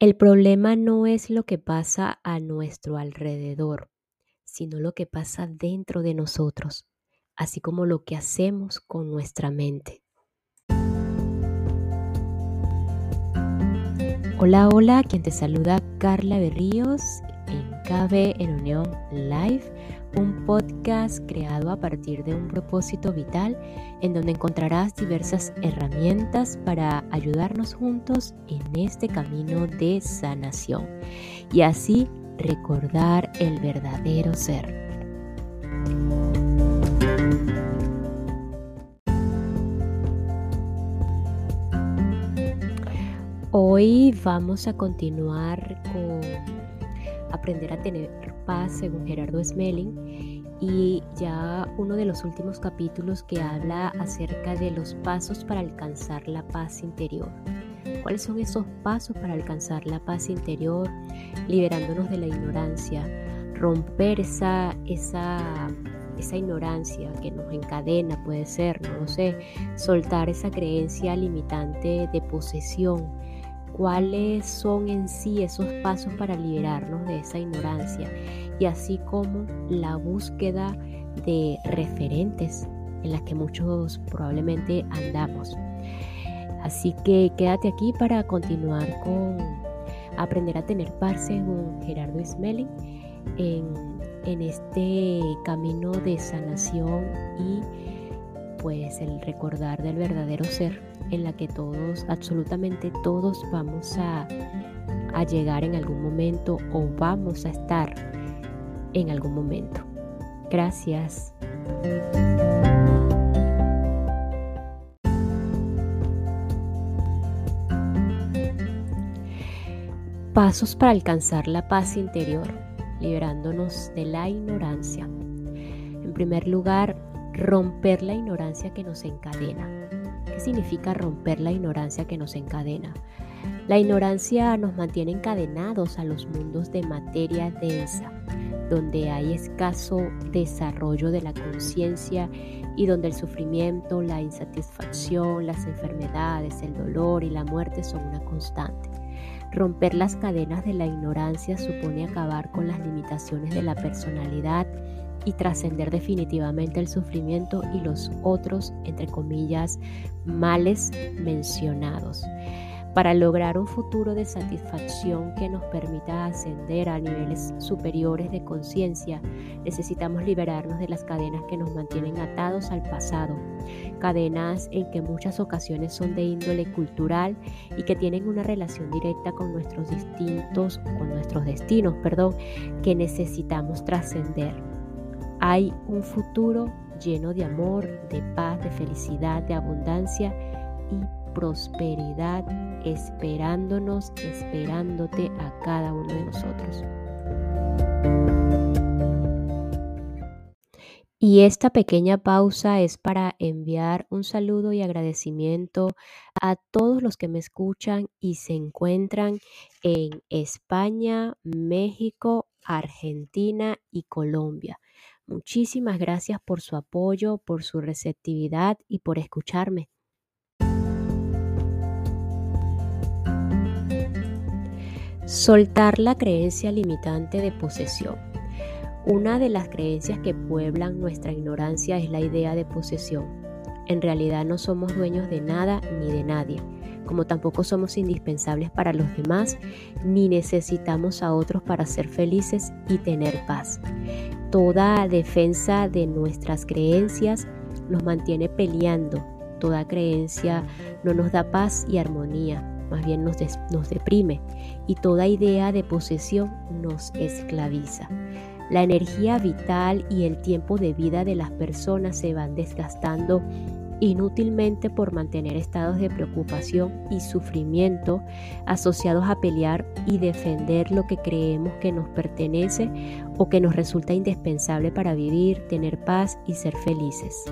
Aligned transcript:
El 0.00 0.14
problema 0.14 0.76
no 0.76 1.08
es 1.08 1.28
lo 1.28 1.42
que 1.42 1.58
pasa 1.58 2.20
a 2.22 2.38
nuestro 2.38 2.98
alrededor, 2.98 3.90
sino 4.44 4.78
lo 4.78 4.92
que 4.92 5.06
pasa 5.06 5.48
dentro 5.48 6.02
de 6.02 6.14
nosotros, 6.14 6.86
así 7.34 7.60
como 7.60 7.84
lo 7.84 8.04
que 8.04 8.14
hacemos 8.14 8.78
con 8.78 9.10
nuestra 9.10 9.50
mente. 9.50 10.04
Hola, 14.38 14.68
hola, 14.68 15.02
quien 15.02 15.24
te 15.24 15.32
saluda 15.32 15.82
Carla 15.98 16.38
Berríos 16.38 17.02
en 17.48 17.68
KB 17.82 18.40
en 18.40 18.50
Unión 18.50 18.88
Live, 19.10 19.64
un 20.16 20.44
podcast 20.46 21.20
creado 21.26 21.70
a 21.70 21.76
partir 21.76 22.24
de 22.24 22.34
un 22.34 22.48
propósito 22.48 23.12
vital 23.12 23.58
en 24.00 24.14
donde 24.14 24.32
encontrarás 24.32 24.94
diversas 24.94 25.52
herramientas 25.62 26.58
para 26.64 27.04
ayudarnos 27.10 27.74
juntos 27.74 28.34
en 28.48 28.62
este 28.76 29.08
camino 29.08 29.66
de 29.66 30.00
sanación 30.00 30.86
y 31.52 31.62
así 31.62 32.08
recordar 32.38 33.30
el 33.40 33.60
verdadero 33.60 34.34
ser. 34.34 34.78
Hoy 43.50 44.14
vamos 44.22 44.68
a 44.68 44.74
continuar 44.74 45.82
con 45.92 46.20
aprender 47.32 47.72
a 47.72 47.82
tener 47.82 48.27
paz 48.48 48.72
según 48.72 49.06
Gerardo 49.06 49.44
Smelling 49.44 50.42
y 50.58 51.02
ya 51.20 51.70
uno 51.76 51.96
de 51.96 52.06
los 52.06 52.24
últimos 52.24 52.58
capítulos 52.58 53.22
que 53.22 53.42
habla 53.42 53.88
acerca 54.00 54.54
de 54.54 54.70
los 54.70 54.94
pasos 55.04 55.44
para 55.44 55.60
alcanzar 55.60 56.26
la 56.26 56.42
paz 56.48 56.82
interior. 56.82 57.30
¿Cuáles 58.02 58.22
son 58.22 58.40
esos 58.40 58.64
pasos 58.82 59.14
para 59.18 59.34
alcanzar 59.34 59.86
la 59.86 60.00
paz 60.00 60.30
interior? 60.30 60.88
Liberándonos 61.46 62.08
de 62.08 62.16
la 62.16 62.26
ignorancia, 62.26 63.06
romper 63.54 64.20
esa, 64.20 64.74
esa, 64.86 65.68
esa 66.18 66.36
ignorancia 66.36 67.12
que 67.20 67.30
nos 67.30 67.52
encadena, 67.52 68.24
puede 68.24 68.46
ser, 68.46 68.80
no 68.80 69.00
lo 69.00 69.08
sé, 69.08 69.36
soltar 69.76 70.30
esa 70.30 70.50
creencia 70.50 71.14
limitante 71.14 72.08
de 72.14 72.22
posesión 72.22 73.06
cuáles 73.72 74.46
son 74.46 74.88
en 74.88 75.08
sí 75.08 75.42
esos 75.42 75.66
pasos 75.82 76.12
para 76.14 76.34
liberarnos 76.36 77.06
de 77.06 77.20
esa 77.20 77.38
ignorancia 77.38 78.10
y 78.58 78.64
así 78.64 78.98
como 79.10 79.46
la 79.68 79.96
búsqueda 79.96 80.76
de 81.24 81.58
referentes 81.64 82.68
en 83.02 83.12
las 83.12 83.22
que 83.22 83.34
muchos 83.34 83.98
probablemente 84.10 84.84
andamos. 84.90 85.56
Así 86.62 86.94
que 87.04 87.30
quédate 87.36 87.68
aquí 87.68 87.92
para 87.98 88.22
continuar 88.24 88.88
con 89.00 89.38
aprender 90.16 90.58
a 90.58 90.66
tener 90.66 90.92
paz 90.98 91.26
según 91.26 91.80
Gerardo 91.82 92.24
Smelling 92.24 92.68
en, 93.36 93.72
en 94.24 94.42
este 94.42 95.20
camino 95.44 95.92
de 95.92 96.18
sanación 96.18 97.04
y 97.38 97.60
pues 98.58 99.00
el 99.00 99.20
recordar 99.20 99.80
del 99.82 99.96
verdadero 99.96 100.44
ser 100.44 100.87
en 101.10 101.24
la 101.24 101.32
que 101.32 101.48
todos, 101.48 102.04
absolutamente 102.08 102.92
todos 103.02 103.44
vamos 103.52 103.96
a, 103.98 104.26
llegar 105.28 105.64
en 105.64 105.74
algún 105.74 106.00
momento 106.00 106.58
o 106.72 106.88
vamos 106.96 107.44
a 107.44 107.50
estar 107.50 107.92
en 108.92 109.10
algún 109.10 109.34
momento. 109.34 109.80
Gracias. 110.48 111.34
Pasos 120.32 120.76
para 120.76 120.92
alcanzar 120.92 121.48
la 121.48 121.66
paz 121.66 121.96
interior, 121.96 122.46
liberándonos 123.00 123.90
de 123.96 124.04
la 124.04 124.28
ignorancia. 124.28 125.04
En 125.04 126.12
primer 126.14 126.46
lugar, 126.46 126.96
romper 127.32 128.02
la 128.02 128.14
ignorancia 128.14 128.72
que 128.72 128.84
nos 128.84 129.04
encadena. 129.04 129.87
¿Qué 130.38 130.44
significa 130.44 130.94
romper 130.94 131.40
la 131.40 131.50
ignorancia 131.50 132.06
que 132.06 132.16
nos 132.16 132.36
encadena? 132.36 132.94
La 133.66 133.76
ignorancia 133.76 134.56
nos 134.56 134.72
mantiene 134.76 135.10
encadenados 135.10 135.98
a 135.98 136.04
los 136.04 136.28
mundos 136.28 136.70
de 136.70 136.84
materia 136.84 137.50
densa, 137.50 138.12
donde 138.70 139.10
hay 139.10 139.32
escaso 139.32 139.98
desarrollo 140.30 141.10
de 141.10 141.22
la 141.22 141.34
conciencia 141.34 142.30
y 142.76 142.86
donde 142.86 143.08
el 143.08 143.14
sufrimiento, 143.14 144.00
la 144.00 144.22
insatisfacción, 144.22 145.44
las 145.44 145.66
enfermedades, 145.66 146.62
el 146.62 146.72
dolor 146.72 147.24
y 147.24 147.30
la 147.30 147.42
muerte 147.42 147.82
son 147.82 148.06
una 148.06 148.20
constante. 148.20 148.90
Romper 149.50 149.92
las 149.92 150.14
cadenas 150.14 150.64
de 150.64 150.74
la 150.74 150.86
ignorancia 150.86 151.58
supone 151.58 152.04
acabar 152.04 152.52
con 152.52 152.68
las 152.68 152.78
limitaciones 152.78 153.52
de 153.52 153.62
la 153.62 153.74
personalidad 153.74 154.68
y 155.24 155.32
trascender 155.32 155.90
definitivamente 155.90 156.80
el 156.80 156.88
sufrimiento 156.88 157.62
y 157.74 157.80
los 157.80 158.10
otros, 158.22 158.72
entre 158.84 159.06
comillas, 159.06 159.78
males 160.24 160.90
mencionados. 161.20 162.24
Para 162.98 163.14
lograr 163.14 163.56
un 163.58 163.66
futuro 163.68 164.14
de 164.14 164.24
satisfacción 164.24 165.32
que 165.36 165.48
nos 165.48 165.62
permita 165.66 166.26
ascender 166.26 166.88
a 166.88 166.98
niveles 166.98 167.54
superiores 167.58 168.28
de 168.32 168.42
conciencia, 168.42 169.20
necesitamos 169.64 170.24
liberarnos 170.24 170.80
de 170.80 170.88
las 170.88 171.04
cadenas 171.04 171.44
que 171.48 171.56
nos 171.56 171.72
mantienen 171.74 172.18
atados 172.18 172.72
al 172.72 172.82
pasado, 172.82 173.36
cadenas 174.00 174.68
en 174.72 174.90
que 174.90 175.00
muchas 175.00 175.38
ocasiones 175.38 175.92
son 175.92 176.16
de 176.16 176.22
índole 176.22 176.72
cultural 176.72 177.36
y 177.76 177.84
que 177.84 177.94
tienen 177.94 178.26
una 178.26 178.42
relación 178.42 178.90
directa 178.90 179.30
con 179.30 179.52
nuestros 179.52 179.90
distintos, 179.90 180.78
con 180.98 181.10
nuestros 181.10 181.44
destinos, 181.44 181.94
perdón, 182.02 182.34
que 182.82 182.96
necesitamos 182.96 183.84
trascender. 183.84 184.67
Hay 185.40 185.72
un 185.86 186.02
futuro 186.02 186.72
lleno 187.00 187.32
de 187.32 187.44
amor, 187.44 187.86
de 188.08 188.20
paz, 188.34 188.62
de 188.62 188.70
felicidad, 188.70 189.42
de 189.42 189.54
abundancia 189.54 190.34
y 190.90 191.00
prosperidad 191.34 192.44
esperándonos, 192.84 194.12
esperándote 194.22 195.30
a 195.38 195.60
cada 195.64 195.92
uno 195.92 196.12
de 196.12 196.24
nosotros. 196.24 196.82
Y 201.20 201.40
esta 201.40 201.70
pequeña 201.70 202.18
pausa 202.18 202.80
es 202.80 202.96
para 202.96 203.34
enviar 203.40 204.06
un 204.08 204.22
saludo 204.22 204.72
y 204.72 204.82
agradecimiento 204.82 205.90
a 206.40 206.54
todos 206.70 207.02
los 207.02 207.16
que 207.16 207.26
me 207.26 207.40
escuchan 207.40 208.06
y 208.20 208.36
se 208.36 208.54
encuentran 208.54 209.40
en 209.82 210.22
España, 210.30 211.36
México, 211.42 212.46
Argentina 212.64 213.78
y 213.90 214.04
Colombia. 214.04 214.78
Muchísimas 215.28 215.98
gracias 215.98 216.40
por 216.42 216.62
su 216.62 216.74
apoyo, 216.74 217.36
por 217.36 217.62
su 217.62 217.82
receptividad 217.82 218.78
y 218.88 219.00
por 219.00 219.18
escucharme. 219.18 219.90
Soltar 225.26 225.98
la 225.98 226.16
creencia 226.16 226.72
limitante 226.72 227.42
de 227.42 227.52
posesión. 227.52 228.16
Una 229.04 229.38
de 229.38 229.50
las 229.50 229.68
creencias 229.68 230.18
que 230.20 230.32
pueblan 230.32 230.98
nuestra 230.98 231.30
ignorancia 231.30 231.98
es 231.98 232.08
la 232.08 232.20
idea 232.20 232.54
de 232.54 232.64
posesión. 232.64 233.26
En 233.86 234.00
realidad 234.00 234.46
no 234.46 234.56
somos 234.56 234.96
dueños 234.96 235.28
de 235.28 235.42
nada 235.42 235.82
ni 236.00 236.10
de 236.10 236.24
nadie, 236.24 236.62
como 237.08 237.26
tampoco 237.26 237.64
somos 237.64 237.96
indispensables 237.96 238.70
para 238.70 238.92
los 238.92 239.06
demás, 239.16 239.56
ni 240.04 240.28
necesitamos 240.28 241.22
a 241.22 241.34
otros 241.34 241.62
para 241.62 241.86
ser 241.86 242.06
felices 242.06 242.70
y 242.88 242.98
tener 242.98 243.44
paz. 243.46 243.80
Toda 244.52 245.08
defensa 245.08 245.88
de 245.88 246.06
nuestras 246.06 246.66
creencias 246.66 247.48
nos 247.88 248.04
mantiene 248.04 248.50
peleando. 248.50 249.24
Toda 249.58 249.88
creencia 249.88 250.64
no 251.02 251.14
nos 251.14 251.32
da 251.32 251.50
paz 251.50 251.86
y 251.88 251.96
armonía, 251.96 252.62
más 252.90 253.04
bien 253.04 253.24
nos, 253.24 253.36
nos 253.72 253.88
deprime. 253.88 254.40
Y 254.86 254.94
toda 254.96 255.26
idea 255.26 255.72
de 255.72 255.82
posesión 255.84 256.52
nos 256.82 257.10
esclaviza. 257.14 258.08
La 258.70 258.82
energía 258.82 259.38
vital 259.38 260.04
y 260.10 260.24
el 260.24 260.42
tiempo 260.42 260.76
de 260.76 260.92
vida 260.92 261.24
de 261.24 261.34
las 261.34 261.50
personas 261.52 262.18
se 262.18 262.34
van 262.34 262.54
desgastando 262.54 263.42
inútilmente 264.00 264.90
por 264.90 265.12
mantener 265.12 265.56
estados 265.56 265.98
de 265.98 266.10
preocupación 266.10 266.92
y 267.10 267.20
sufrimiento 267.20 268.22
asociados 268.66 269.28
a 269.28 269.40
pelear 269.40 269.86
y 270.06 270.18
defender 270.18 270.90
lo 270.90 271.06
que 271.06 271.16
creemos 271.16 271.72
que 271.80 271.92
nos 271.92 272.08
pertenece 272.10 272.90
o 273.36 273.48
que 273.48 273.60
nos 273.60 273.74
resulta 273.76 274.12
indispensable 274.12 274.90
para 274.90 275.14
vivir, 275.14 275.66
tener 275.68 276.02
paz 276.04 276.38
y 276.46 276.54
ser 276.54 276.74
felices. 276.76 277.44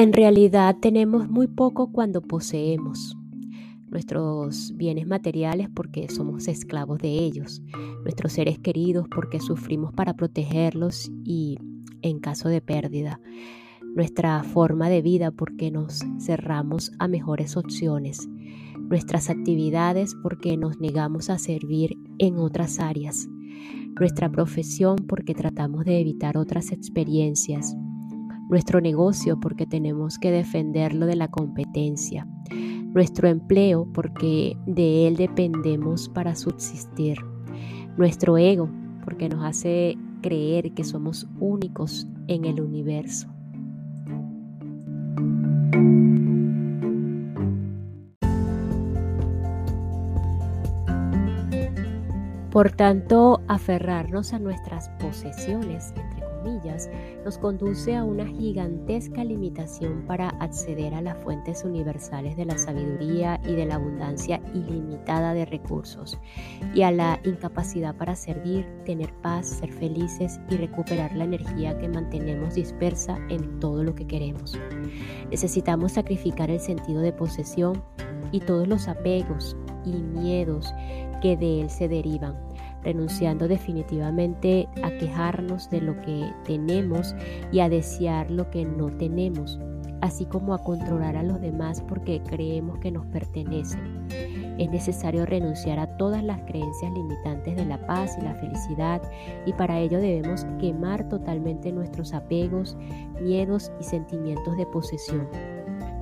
En 0.00 0.14
realidad 0.14 0.76
tenemos 0.80 1.28
muy 1.28 1.46
poco 1.46 1.92
cuando 1.92 2.22
poseemos. 2.22 3.19
Nuestros 3.90 4.72
bienes 4.76 5.06
materiales 5.06 5.68
porque 5.74 6.08
somos 6.08 6.48
esclavos 6.48 6.98
de 6.98 7.08
ellos, 7.08 7.62
nuestros 8.02 8.32
seres 8.32 8.58
queridos 8.58 9.06
porque 9.12 9.40
sufrimos 9.40 9.92
para 9.92 10.14
protegerlos 10.14 11.10
y 11.24 11.58
en 12.02 12.20
caso 12.20 12.48
de 12.48 12.60
pérdida, 12.60 13.20
nuestra 13.94 14.42
forma 14.44 14.88
de 14.88 15.02
vida 15.02 15.32
porque 15.32 15.70
nos 15.70 16.00
cerramos 16.20 16.92
a 16.98 17.08
mejores 17.08 17.56
opciones, 17.56 18.28
nuestras 18.78 19.28
actividades 19.28 20.14
porque 20.22 20.56
nos 20.56 20.78
negamos 20.78 21.28
a 21.28 21.38
servir 21.38 21.96
en 22.18 22.38
otras 22.38 22.78
áreas, 22.78 23.28
nuestra 23.98 24.30
profesión 24.30 24.96
porque 25.08 25.34
tratamos 25.34 25.84
de 25.84 26.00
evitar 26.00 26.36
otras 26.36 26.70
experiencias, 26.70 27.76
nuestro 28.48 28.80
negocio 28.80 29.38
porque 29.40 29.66
tenemos 29.66 30.18
que 30.18 30.30
defenderlo 30.30 31.06
de 31.06 31.16
la 31.16 31.28
competencia, 31.28 32.26
nuestro 32.50 33.28
empleo 33.28 33.86
porque 33.92 34.56
de 34.66 35.06
él 35.08 35.16
dependemos 35.16 36.08
para 36.08 36.34
subsistir, 36.34 37.18
nuestro 37.96 38.38
ego 38.38 38.68
porque 39.04 39.28
nos 39.28 39.44
hace 39.44 39.96
creer 40.22 40.72
que 40.72 40.84
somos 40.84 41.26
únicos 41.38 42.06
en 42.26 42.44
el 42.44 42.60
universo. 42.60 43.28
Por 52.50 52.72
tanto, 52.72 53.40
aferrarnos 53.46 54.32
a 54.32 54.40
nuestras 54.40 54.88
posesiones, 55.00 55.94
nos 57.24 57.38
conduce 57.38 57.96
a 57.96 58.04
una 58.04 58.26
gigantesca 58.26 59.24
limitación 59.24 60.04
para 60.06 60.28
acceder 60.28 60.94
a 60.94 61.02
las 61.02 61.18
fuentes 61.18 61.64
universales 61.64 62.36
de 62.36 62.44
la 62.44 62.58
sabiduría 62.58 63.40
y 63.44 63.54
de 63.54 63.66
la 63.66 63.76
abundancia 63.76 64.40
ilimitada 64.54 65.34
de 65.34 65.44
recursos, 65.44 66.18
y 66.74 66.82
a 66.82 66.90
la 66.90 67.20
incapacidad 67.24 67.94
para 67.96 68.16
servir, 68.16 68.66
tener 68.84 69.12
paz, 69.22 69.46
ser 69.48 69.72
felices 69.72 70.40
y 70.50 70.56
recuperar 70.56 71.14
la 71.14 71.24
energía 71.24 71.78
que 71.78 71.88
mantenemos 71.88 72.54
dispersa 72.54 73.18
en 73.28 73.60
todo 73.60 73.84
lo 73.84 73.94
que 73.94 74.06
queremos. 74.06 74.58
Necesitamos 75.30 75.92
sacrificar 75.92 76.50
el 76.50 76.60
sentido 76.60 77.00
de 77.00 77.12
posesión 77.12 77.82
y 78.32 78.40
todos 78.40 78.68
los 78.68 78.88
apegos 78.88 79.56
y 79.84 79.92
miedos 79.92 80.72
que 81.20 81.36
de 81.36 81.62
él 81.62 81.70
se 81.70 81.88
derivan, 81.88 82.36
renunciando 82.82 83.48
definitivamente 83.48 84.68
a 84.82 84.90
quejarnos 84.90 85.70
de 85.70 85.80
lo 85.80 86.00
que 86.00 86.32
tenemos 86.44 87.14
y 87.52 87.60
a 87.60 87.68
desear 87.68 88.30
lo 88.30 88.50
que 88.50 88.64
no 88.64 88.88
tenemos, 88.88 89.58
así 90.00 90.24
como 90.24 90.54
a 90.54 90.62
controlar 90.62 91.16
a 91.16 91.22
los 91.22 91.40
demás 91.40 91.82
porque 91.82 92.22
creemos 92.22 92.78
que 92.78 92.90
nos 92.90 93.06
pertenecen. 93.06 94.06
Es 94.58 94.70
necesario 94.70 95.24
renunciar 95.24 95.78
a 95.78 95.96
todas 95.96 96.22
las 96.22 96.40
creencias 96.42 96.92
limitantes 96.92 97.56
de 97.56 97.64
la 97.64 97.84
paz 97.86 98.16
y 98.18 98.24
la 98.24 98.34
felicidad 98.34 99.00
y 99.46 99.54
para 99.54 99.78
ello 99.78 99.98
debemos 99.98 100.44
quemar 100.58 101.08
totalmente 101.08 101.72
nuestros 101.72 102.12
apegos, 102.12 102.76
miedos 103.22 103.72
y 103.80 103.84
sentimientos 103.84 104.56
de 104.58 104.66
posesión 104.66 105.28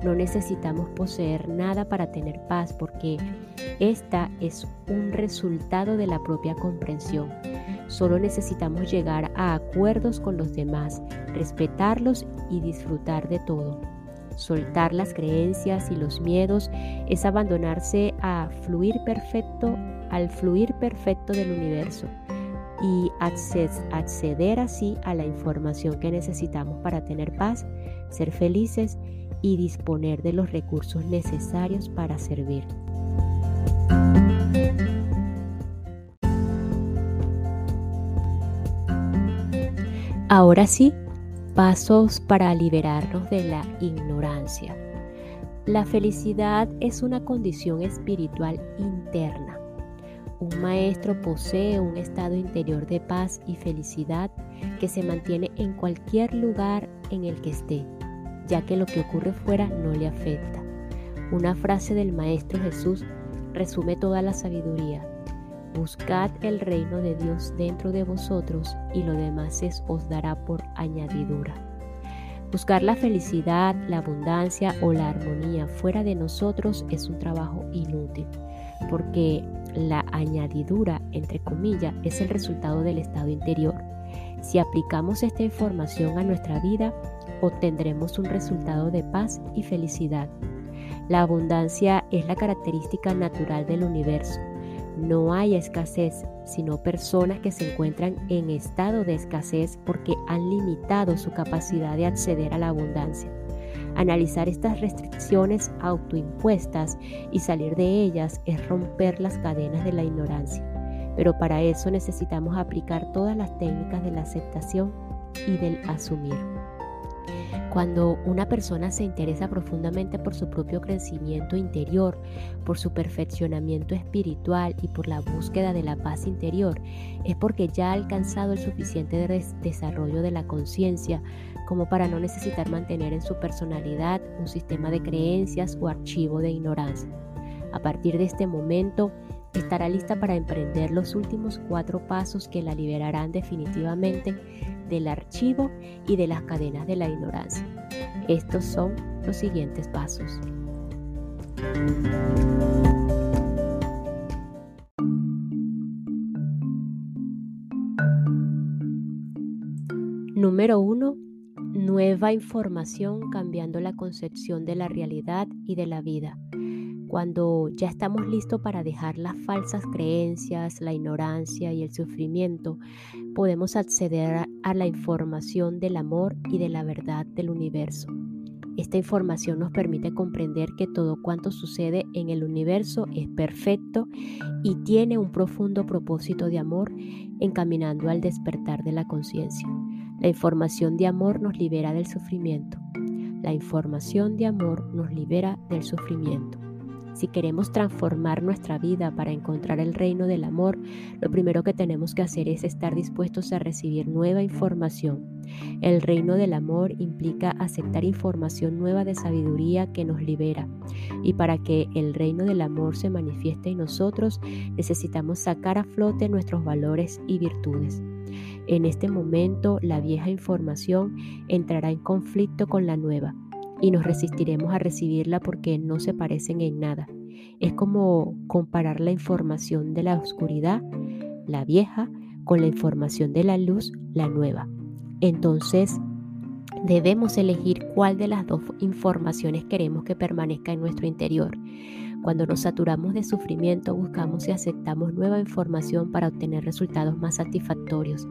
no 0.03 0.15
necesitamos 0.15 0.89
poseer 0.89 1.49
nada 1.49 1.85
para 1.85 2.11
tener 2.11 2.39
paz 2.47 2.73
porque 2.73 3.17
esta 3.79 4.29
es 4.39 4.67
un 4.87 5.11
resultado 5.11 5.97
de 5.97 6.07
la 6.07 6.21
propia 6.23 6.55
comprensión. 6.55 7.31
Solo 7.87 8.19
necesitamos 8.19 8.91
llegar 8.91 9.31
a 9.35 9.55
acuerdos 9.55 10.19
con 10.19 10.37
los 10.37 10.53
demás, 10.53 11.01
respetarlos 11.33 12.25
y 12.49 12.61
disfrutar 12.61 13.27
de 13.29 13.39
todo. 13.39 13.81
Soltar 14.35 14.93
las 14.93 15.13
creencias 15.13 15.91
y 15.91 15.95
los 15.95 16.21
miedos 16.21 16.69
es 17.09 17.25
abandonarse 17.25 18.13
a 18.21 18.49
fluir 18.61 18.95
perfecto, 19.05 19.77
al 20.11 20.29
fluir 20.29 20.73
perfecto 20.75 21.33
del 21.33 21.51
universo 21.51 22.07
y 22.81 23.11
acceder 23.19 24.59
así 24.59 24.97
a 25.03 25.13
la 25.13 25.25
información 25.25 25.99
que 25.99 26.11
necesitamos 26.11 26.77
para 26.81 27.03
tener 27.03 27.35
paz, 27.35 27.65
ser 28.09 28.31
felices 28.31 28.97
y 29.41 29.57
disponer 29.57 30.21
de 30.21 30.33
los 30.33 30.51
recursos 30.51 31.05
necesarios 31.05 31.89
para 31.89 32.17
servir. 32.17 32.63
Ahora 40.29 40.67
sí, 40.67 40.93
pasos 41.55 42.19
para 42.19 42.53
liberarnos 42.53 43.29
de 43.29 43.45
la 43.45 43.63
ignorancia. 43.79 44.75
La 45.65 45.85
felicidad 45.85 46.69
es 46.79 47.01
una 47.01 47.25
condición 47.25 47.81
espiritual 47.81 48.61
interna. 48.77 49.57
Un 50.39 50.61
maestro 50.61 51.19
posee 51.21 51.79
un 51.79 51.97
estado 51.97 52.35
interior 52.35 52.87
de 52.87 52.99
paz 52.99 53.41
y 53.45 53.55
felicidad 53.55 54.31
que 54.79 54.87
se 54.87 55.03
mantiene 55.03 55.51
en 55.57 55.73
cualquier 55.73 56.33
lugar 56.33 56.87
en 57.09 57.25
el 57.25 57.41
que 57.41 57.49
esté 57.49 57.85
ya 58.49 58.63
que 58.63 58.75
lo 58.75 58.85
que 58.85 59.01
ocurre 59.01 59.31
fuera 59.31 59.67
no 59.67 59.93
le 59.93 60.07
afecta. 60.07 60.61
Una 61.31 61.55
frase 61.55 61.93
del 61.93 62.11
Maestro 62.11 62.59
Jesús 62.59 63.05
resume 63.53 63.95
toda 63.95 64.21
la 64.21 64.33
sabiduría. 64.33 65.07
Buscad 65.75 66.31
el 66.41 66.59
reino 66.59 66.97
de 66.97 67.15
Dios 67.15 67.53
dentro 67.55 67.91
de 67.91 68.03
vosotros 68.03 68.75
y 68.93 69.03
lo 69.03 69.13
demás 69.13 69.63
os 69.87 70.09
dará 70.09 70.35
por 70.45 70.63
añadidura. 70.75 71.53
Buscar 72.51 72.81
la 72.81 72.95
felicidad, 72.95 73.75
la 73.87 73.99
abundancia 73.99 74.73
o 74.81 74.91
la 74.91 75.09
armonía 75.09 75.67
fuera 75.67 76.03
de 76.03 76.15
nosotros 76.15 76.83
es 76.89 77.07
un 77.07 77.19
trabajo 77.19 77.63
inútil, 77.71 78.25
porque 78.89 79.43
la 79.75 80.03
añadidura, 80.11 80.99
entre 81.11 81.37
comillas, 81.39 81.93
es 82.03 82.19
el 82.21 82.29
resultado 82.29 82.81
del 82.81 82.97
estado 82.97 83.29
interior. 83.29 83.75
Si 84.41 84.57
aplicamos 84.57 85.21
esta 85.21 85.43
información 85.43 86.17
a 86.17 86.23
nuestra 86.23 86.59
vida, 86.59 86.91
obtendremos 87.41 88.19
un 88.19 88.25
resultado 88.25 88.91
de 88.91 89.03
paz 89.03 89.41
y 89.55 89.63
felicidad. 89.63 90.29
La 91.07 91.21
abundancia 91.21 92.05
es 92.11 92.25
la 92.27 92.35
característica 92.35 93.13
natural 93.13 93.65
del 93.65 93.83
universo. 93.83 94.39
No 94.97 95.33
hay 95.33 95.55
escasez, 95.55 96.23
sino 96.45 96.83
personas 96.83 97.39
que 97.39 97.51
se 97.51 97.71
encuentran 97.71 98.15
en 98.29 98.49
estado 98.49 99.03
de 99.03 99.15
escasez 99.15 99.79
porque 99.85 100.13
han 100.27 100.49
limitado 100.49 101.17
su 101.17 101.31
capacidad 101.31 101.95
de 101.95 102.05
acceder 102.05 102.53
a 102.53 102.57
la 102.57 102.69
abundancia. 102.69 103.31
Analizar 103.95 104.47
estas 104.47 104.79
restricciones 104.81 105.71
autoimpuestas 105.81 106.97
y 107.31 107.39
salir 107.39 107.75
de 107.75 108.03
ellas 108.03 108.41
es 108.45 108.67
romper 108.67 109.19
las 109.19 109.37
cadenas 109.39 109.83
de 109.83 109.93
la 109.93 110.03
ignorancia. 110.03 110.63
Pero 111.15 111.37
para 111.37 111.61
eso 111.61 111.91
necesitamos 111.91 112.57
aplicar 112.57 113.11
todas 113.11 113.35
las 113.35 113.57
técnicas 113.57 114.03
de 114.03 114.11
la 114.11 114.21
aceptación 114.21 114.93
y 115.47 115.57
del 115.57 115.79
asumir. 115.89 116.58
Cuando 117.71 118.17
una 118.25 118.49
persona 118.49 118.89
se 118.89 119.03
interesa 119.03 119.47
profundamente 119.47 120.17
por 120.17 120.33
su 120.33 120.49
propio 120.49 120.81
crecimiento 120.81 121.55
interior, 121.55 122.19
por 122.65 122.79
su 122.79 122.91
perfeccionamiento 122.91 123.93
espiritual 123.93 124.75
y 124.81 124.87
por 124.87 125.07
la 125.07 125.21
búsqueda 125.21 125.71
de 125.71 125.83
la 125.83 125.95
paz 125.95 126.25
interior, 126.25 126.81
es 127.25 127.35
porque 127.35 127.67
ya 127.67 127.91
ha 127.91 127.93
alcanzado 127.93 128.53
el 128.53 128.59
suficiente 128.59 129.27
desarrollo 129.61 130.21
de 130.21 130.31
la 130.31 130.47
conciencia 130.47 131.21
como 131.67 131.87
para 131.87 132.07
no 132.07 132.19
necesitar 132.19 132.67
mantener 132.69 133.13
en 133.13 133.21
su 133.21 133.35
personalidad 133.35 134.19
un 134.39 134.47
sistema 134.47 134.89
de 134.89 135.03
creencias 135.03 135.77
o 135.79 135.87
archivo 135.87 136.39
de 136.39 136.49
ignorancia. 136.49 137.09
A 137.71 137.79
partir 137.79 138.17
de 138.17 138.23
este 138.23 138.47
momento, 138.47 139.11
estará 139.53 139.89
lista 139.89 140.19
para 140.19 140.35
emprender 140.35 140.91
los 140.91 141.15
últimos 141.15 141.59
cuatro 141.67 142.05
pasos 142.07 142.47
que 142.47 142.61
la 142.61 142.75
liberarán 142.75 143.31
definitivamente 143.31 144.35
del 144.89 145.07
archivo 145.07 145.71
y 146.07 146.15
de 146.15 146.27
las 146.27 146.43
cadenas 146.43 146.87
de 146.87 146.95
la 146.95 147.07
ignorancia. 147.07 147.65
Estos 148.27 148.65
son 148.65 148.95
los 149.25 149.37
siguientes 149.37 149.87
pasos. 149.87 150.39
Número 160.35 160.79
1. 160.79 161.15
Nueva 161.57 162.33
información 162.33 163.29
cambiando 163.29 163.79
la 163.79 163.95
concepción 163.95 164.65
de 164.65 164.75
la 164.75 164.87
realidad 164.87 165.47
y 165.65 165.75
de 165.75 165.85
la 165.85 166.01
vida 166.01 166.37
cuando 167.09 167.69
ya 167.73 167.89
estamos 167.89 168.25
listos 168.27 168.61
para 168.61 168.83
dejar 168.83 169.17
las 169.17 169.35
falsas 169.45 169.83
creencias, 169.91 170.79
la 170.79 170.93
ignorancia 170.93 171.73
y 171.73 171.81
el 171.81 171.91
sufrimiento, 171.91 172.77
podemos 173.33 173.75
acceder 173.75 174.45
a 174.63 174.73
la 174.75 174.85
información 174.85 175.79
del 175.79 175.97
amor 175.97 176.37
y 176.49 176.59
de 176.59 176.69
la 176.69 176.83
verdad 176.83 177.25
del 177.25 177.49
universo. 177.49 178.07
Esta 178.77 178.95
información 178.95 179.59
nos 179.59 179.71
permite 179.71 180.13
comprender 180.13 180.69
que 180.77 180.87
todo 180.87 181.21
cuanto 181.21 181.51
sucede 181.51 182.05
en 182.13 182.29
el 182.29 182.43
universo 182.43 183.07
es 183.13 183.27
perfecto 183.27 184.07
y 184.63 184.75
tiene 184.85 185.17
un 185.17 185.31
profundo 185.31 185.85
propósito 185.85 186.45
de 186.45 186.59
amor 186.59 186.93
encaminando 187.39 188.09
al 188.09 188.21
despertar 188.21 188.83
de 188.83 188.91
la 188.91 189.05
conciencia. 189.05 189.67
La 190.21 190.27
información 190.27 190.95
de 190.95 191.07
amor 191.07 191.41
nos 191.41 191.57
libera 191.57 191.91
del 191.91 192.05
sufrimiento. 192.05 192.77
La 193.41 193.51
información 193.51 194.37
de 194.37 194.45
amor 194.45 194.93
nos 194.93 195.11
libera 195.11 195.57
del 195.69 195.83
sufrimiento. 195.83 196.68
Si 197.19 197.27
queremos 197.27 197.73
transformar 197.73 198.43
nuestra 198.43 198.77
vida 198.77 199.13
para 199.13 199.33
encontrar 199.33 199.81
el 199.81 199.93
reino 199.93 200.25
del 200.25 200.45
amor, 200.45 200.79
lo 201.19 201.29
primero 201.29 201.63
que 201.63 201.73
tenemos 201.73 202.15
que 202.15 202.21
hacer 202.21 202.47
es 202.47 202.63
estar 202.63 202.95
dispuestos 202.95 203.51
a 203.51 203.59
recibir 203.59 204.07
nueva 204.07 204.41
información. 204.41 205.41
El 205.81 206.01
reino 206.01 206.35
del 206.35 206.53
amor 206.53 206.93
implica 206.97 207.51
aceptar 207.51 208.05
información 208.05 208.79
nueva 208.79 209.03
de 209.03 209.15
sabiduría 209.15 209.91
que 209.91 210.05
nos 210.05 210.21
libera. 210.21 210.69
Y 211.21 211.33
para 211.33 211.57
que 211.57 211.89
el 211.93 212.13
reino 212.13 212.45
del 212.45 212.61
amor 212.61 212.95
se 212.95 213.09
manifieste 213.09 213.71
en 213.71 213.79
nosotros, 213.79 214.39
necesitamos 214.77 215.39
sacar 215.39 215.77
a 215.77 215.83
flote 215.83 216.29
nuestros 216.29 216.63
valores 216.63 217.19
y 217.27 217.37
virtudes. 217.37 218.01
En 218.67 218.85
este 218.85 219.09
momento, 219.09 219.77
la 219.81 219.99
vieja 219.99 220.29
información 220.29 221.17
entrará 221.49 221.91
en 221.91 221.99
conflicto 221.99 222.65
con 222.67 222.87
la 222.87 222.95
nueva 222.95 223.35
y 223.81 223.91
nos 223.91 224.03
resistiremos 224.03 224.73
a 224.73 224.79
recibirla 224.79 225.39
porque 225.39 225.77
no 225.79 225.99
se 225.99 226.13
parecen 226.13 226.61
en 226.61 226.79
nada. 226.79 227.07
Es 227.59 227.73
como 227.73 228.35
comparar 228.47 228.99
la 228.99 229.11
información 229.11 229.93
de 229.93 230.03
la 230.03 230.17
oscuridad, 230.17 230.81
la 231.47 231.65
vieja, 231.65 232.09
con 232.43 232.61
la 232.61 232.67
información 232.67 233.33
de 233.33 233.43
la 233.43 233.57
luz, 233.57 233.91
la 234.13 234.27
nueva. 234.27 234.67
Entonces, 235.21 235.99
debemos 236.85 237.37
elegir 237.37 237.85
cuál 237.93 238.17
de 238.17 238.27
las 238.27 238.45
dos 238.47 238.61
informaciones 238.79 239.65
queremos 239.65 240.03
que 240.03 240.15
permanezca 240.15 240.71
en 240.71 240.79
nuestro 240.79 241.05
interior. 241.07 241.57
Cuando 242.21 242.45
nos 242.45 242.61
saturamos 242.61 243.13
de 243.13 243.23
sufrimiento, 243.23 243.95
buscamos 243.95 244.47
y 244.47 244.51
aceptamos 244.51 245.13
nueva 245.13 245.39
información 245.39 246.11
para 246.11 246.27
obtener 246.27 246.65
resultados 246.65 247.17
más 247.17 247.35
satisfactorios. 247.35 248.27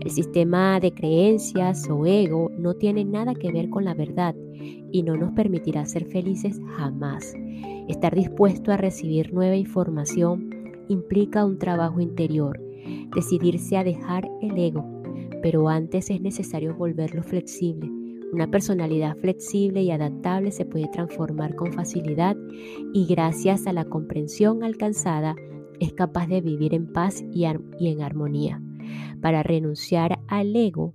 El 0.00 0.10
sistema 0.10 0.80
de 0.80 0.94
creencias 0.94 1.88
o 1.90 2.06
ego 2.06 2.50
no 2.58 2.74
tiene 2.74 3.04
nada 3.04 3.34
que 3.34 3.52
ver 3.52 3.68
con 3.68 3.84
la 3.84 3.94
verdad 3.94 4.34
y 4.90 5.02
no 5.02 5.16
nos 5.16 5.32
permitirá 5.32 5.84
ser 5.84 6.06
felices 6.06 6.58
jamás. 6.76 7.34
Estar 7.88 8.14
dispuesto 8.14 8.72
a 8.72 8.76
recibir 8.76 9.32
nueva 9.32 9.56
información 9.56 10.50
implica 10.88 11.44
un 11.44 11.58
trabajo 11.58 12.00
interior, 12.00 12.58
decidirse 13.14 13.76
a 13.76 13.84
dejar 13.84 14.28
el 14.40 14.56
ego, 14.58 14.84
pero 15.42 15.68
antes 15.68 16.10
es 16.10 16.20
necesario 16.20 16.74
volverlo 16.74 17.22
flexible. 17.22 17.97
Una 18.32 18.50
personalidad 18.50 19.16
flexible 19.16 19.82
y 19.82 19.90
adaptable 19.90 20.50
se 20.50 20.66
puede 20.66 20.88
transformar 20.88 21.54
con 21.54 21.72
facilidad 21.72 22.36
y 22.92 23.06
gracias 23.06 23.66
a 23.66 23.72
la 23.72 23.86
comprensión 23.86 24.62
alcanzada 24.62 25.34
es 25.80 25.94
capaz 25.94 26.26
de 26.26 26.40
vivir 26.40 26.74
en 26.74 26.92
paz 26.92 27.24
y, 27.32 27.44
en 27.44 28.02
armonía. 28.02 28.60
Para 29.22 29.42
renunciar 29.42 30.18
al 30.28 30.54
ego, 30.54 30.92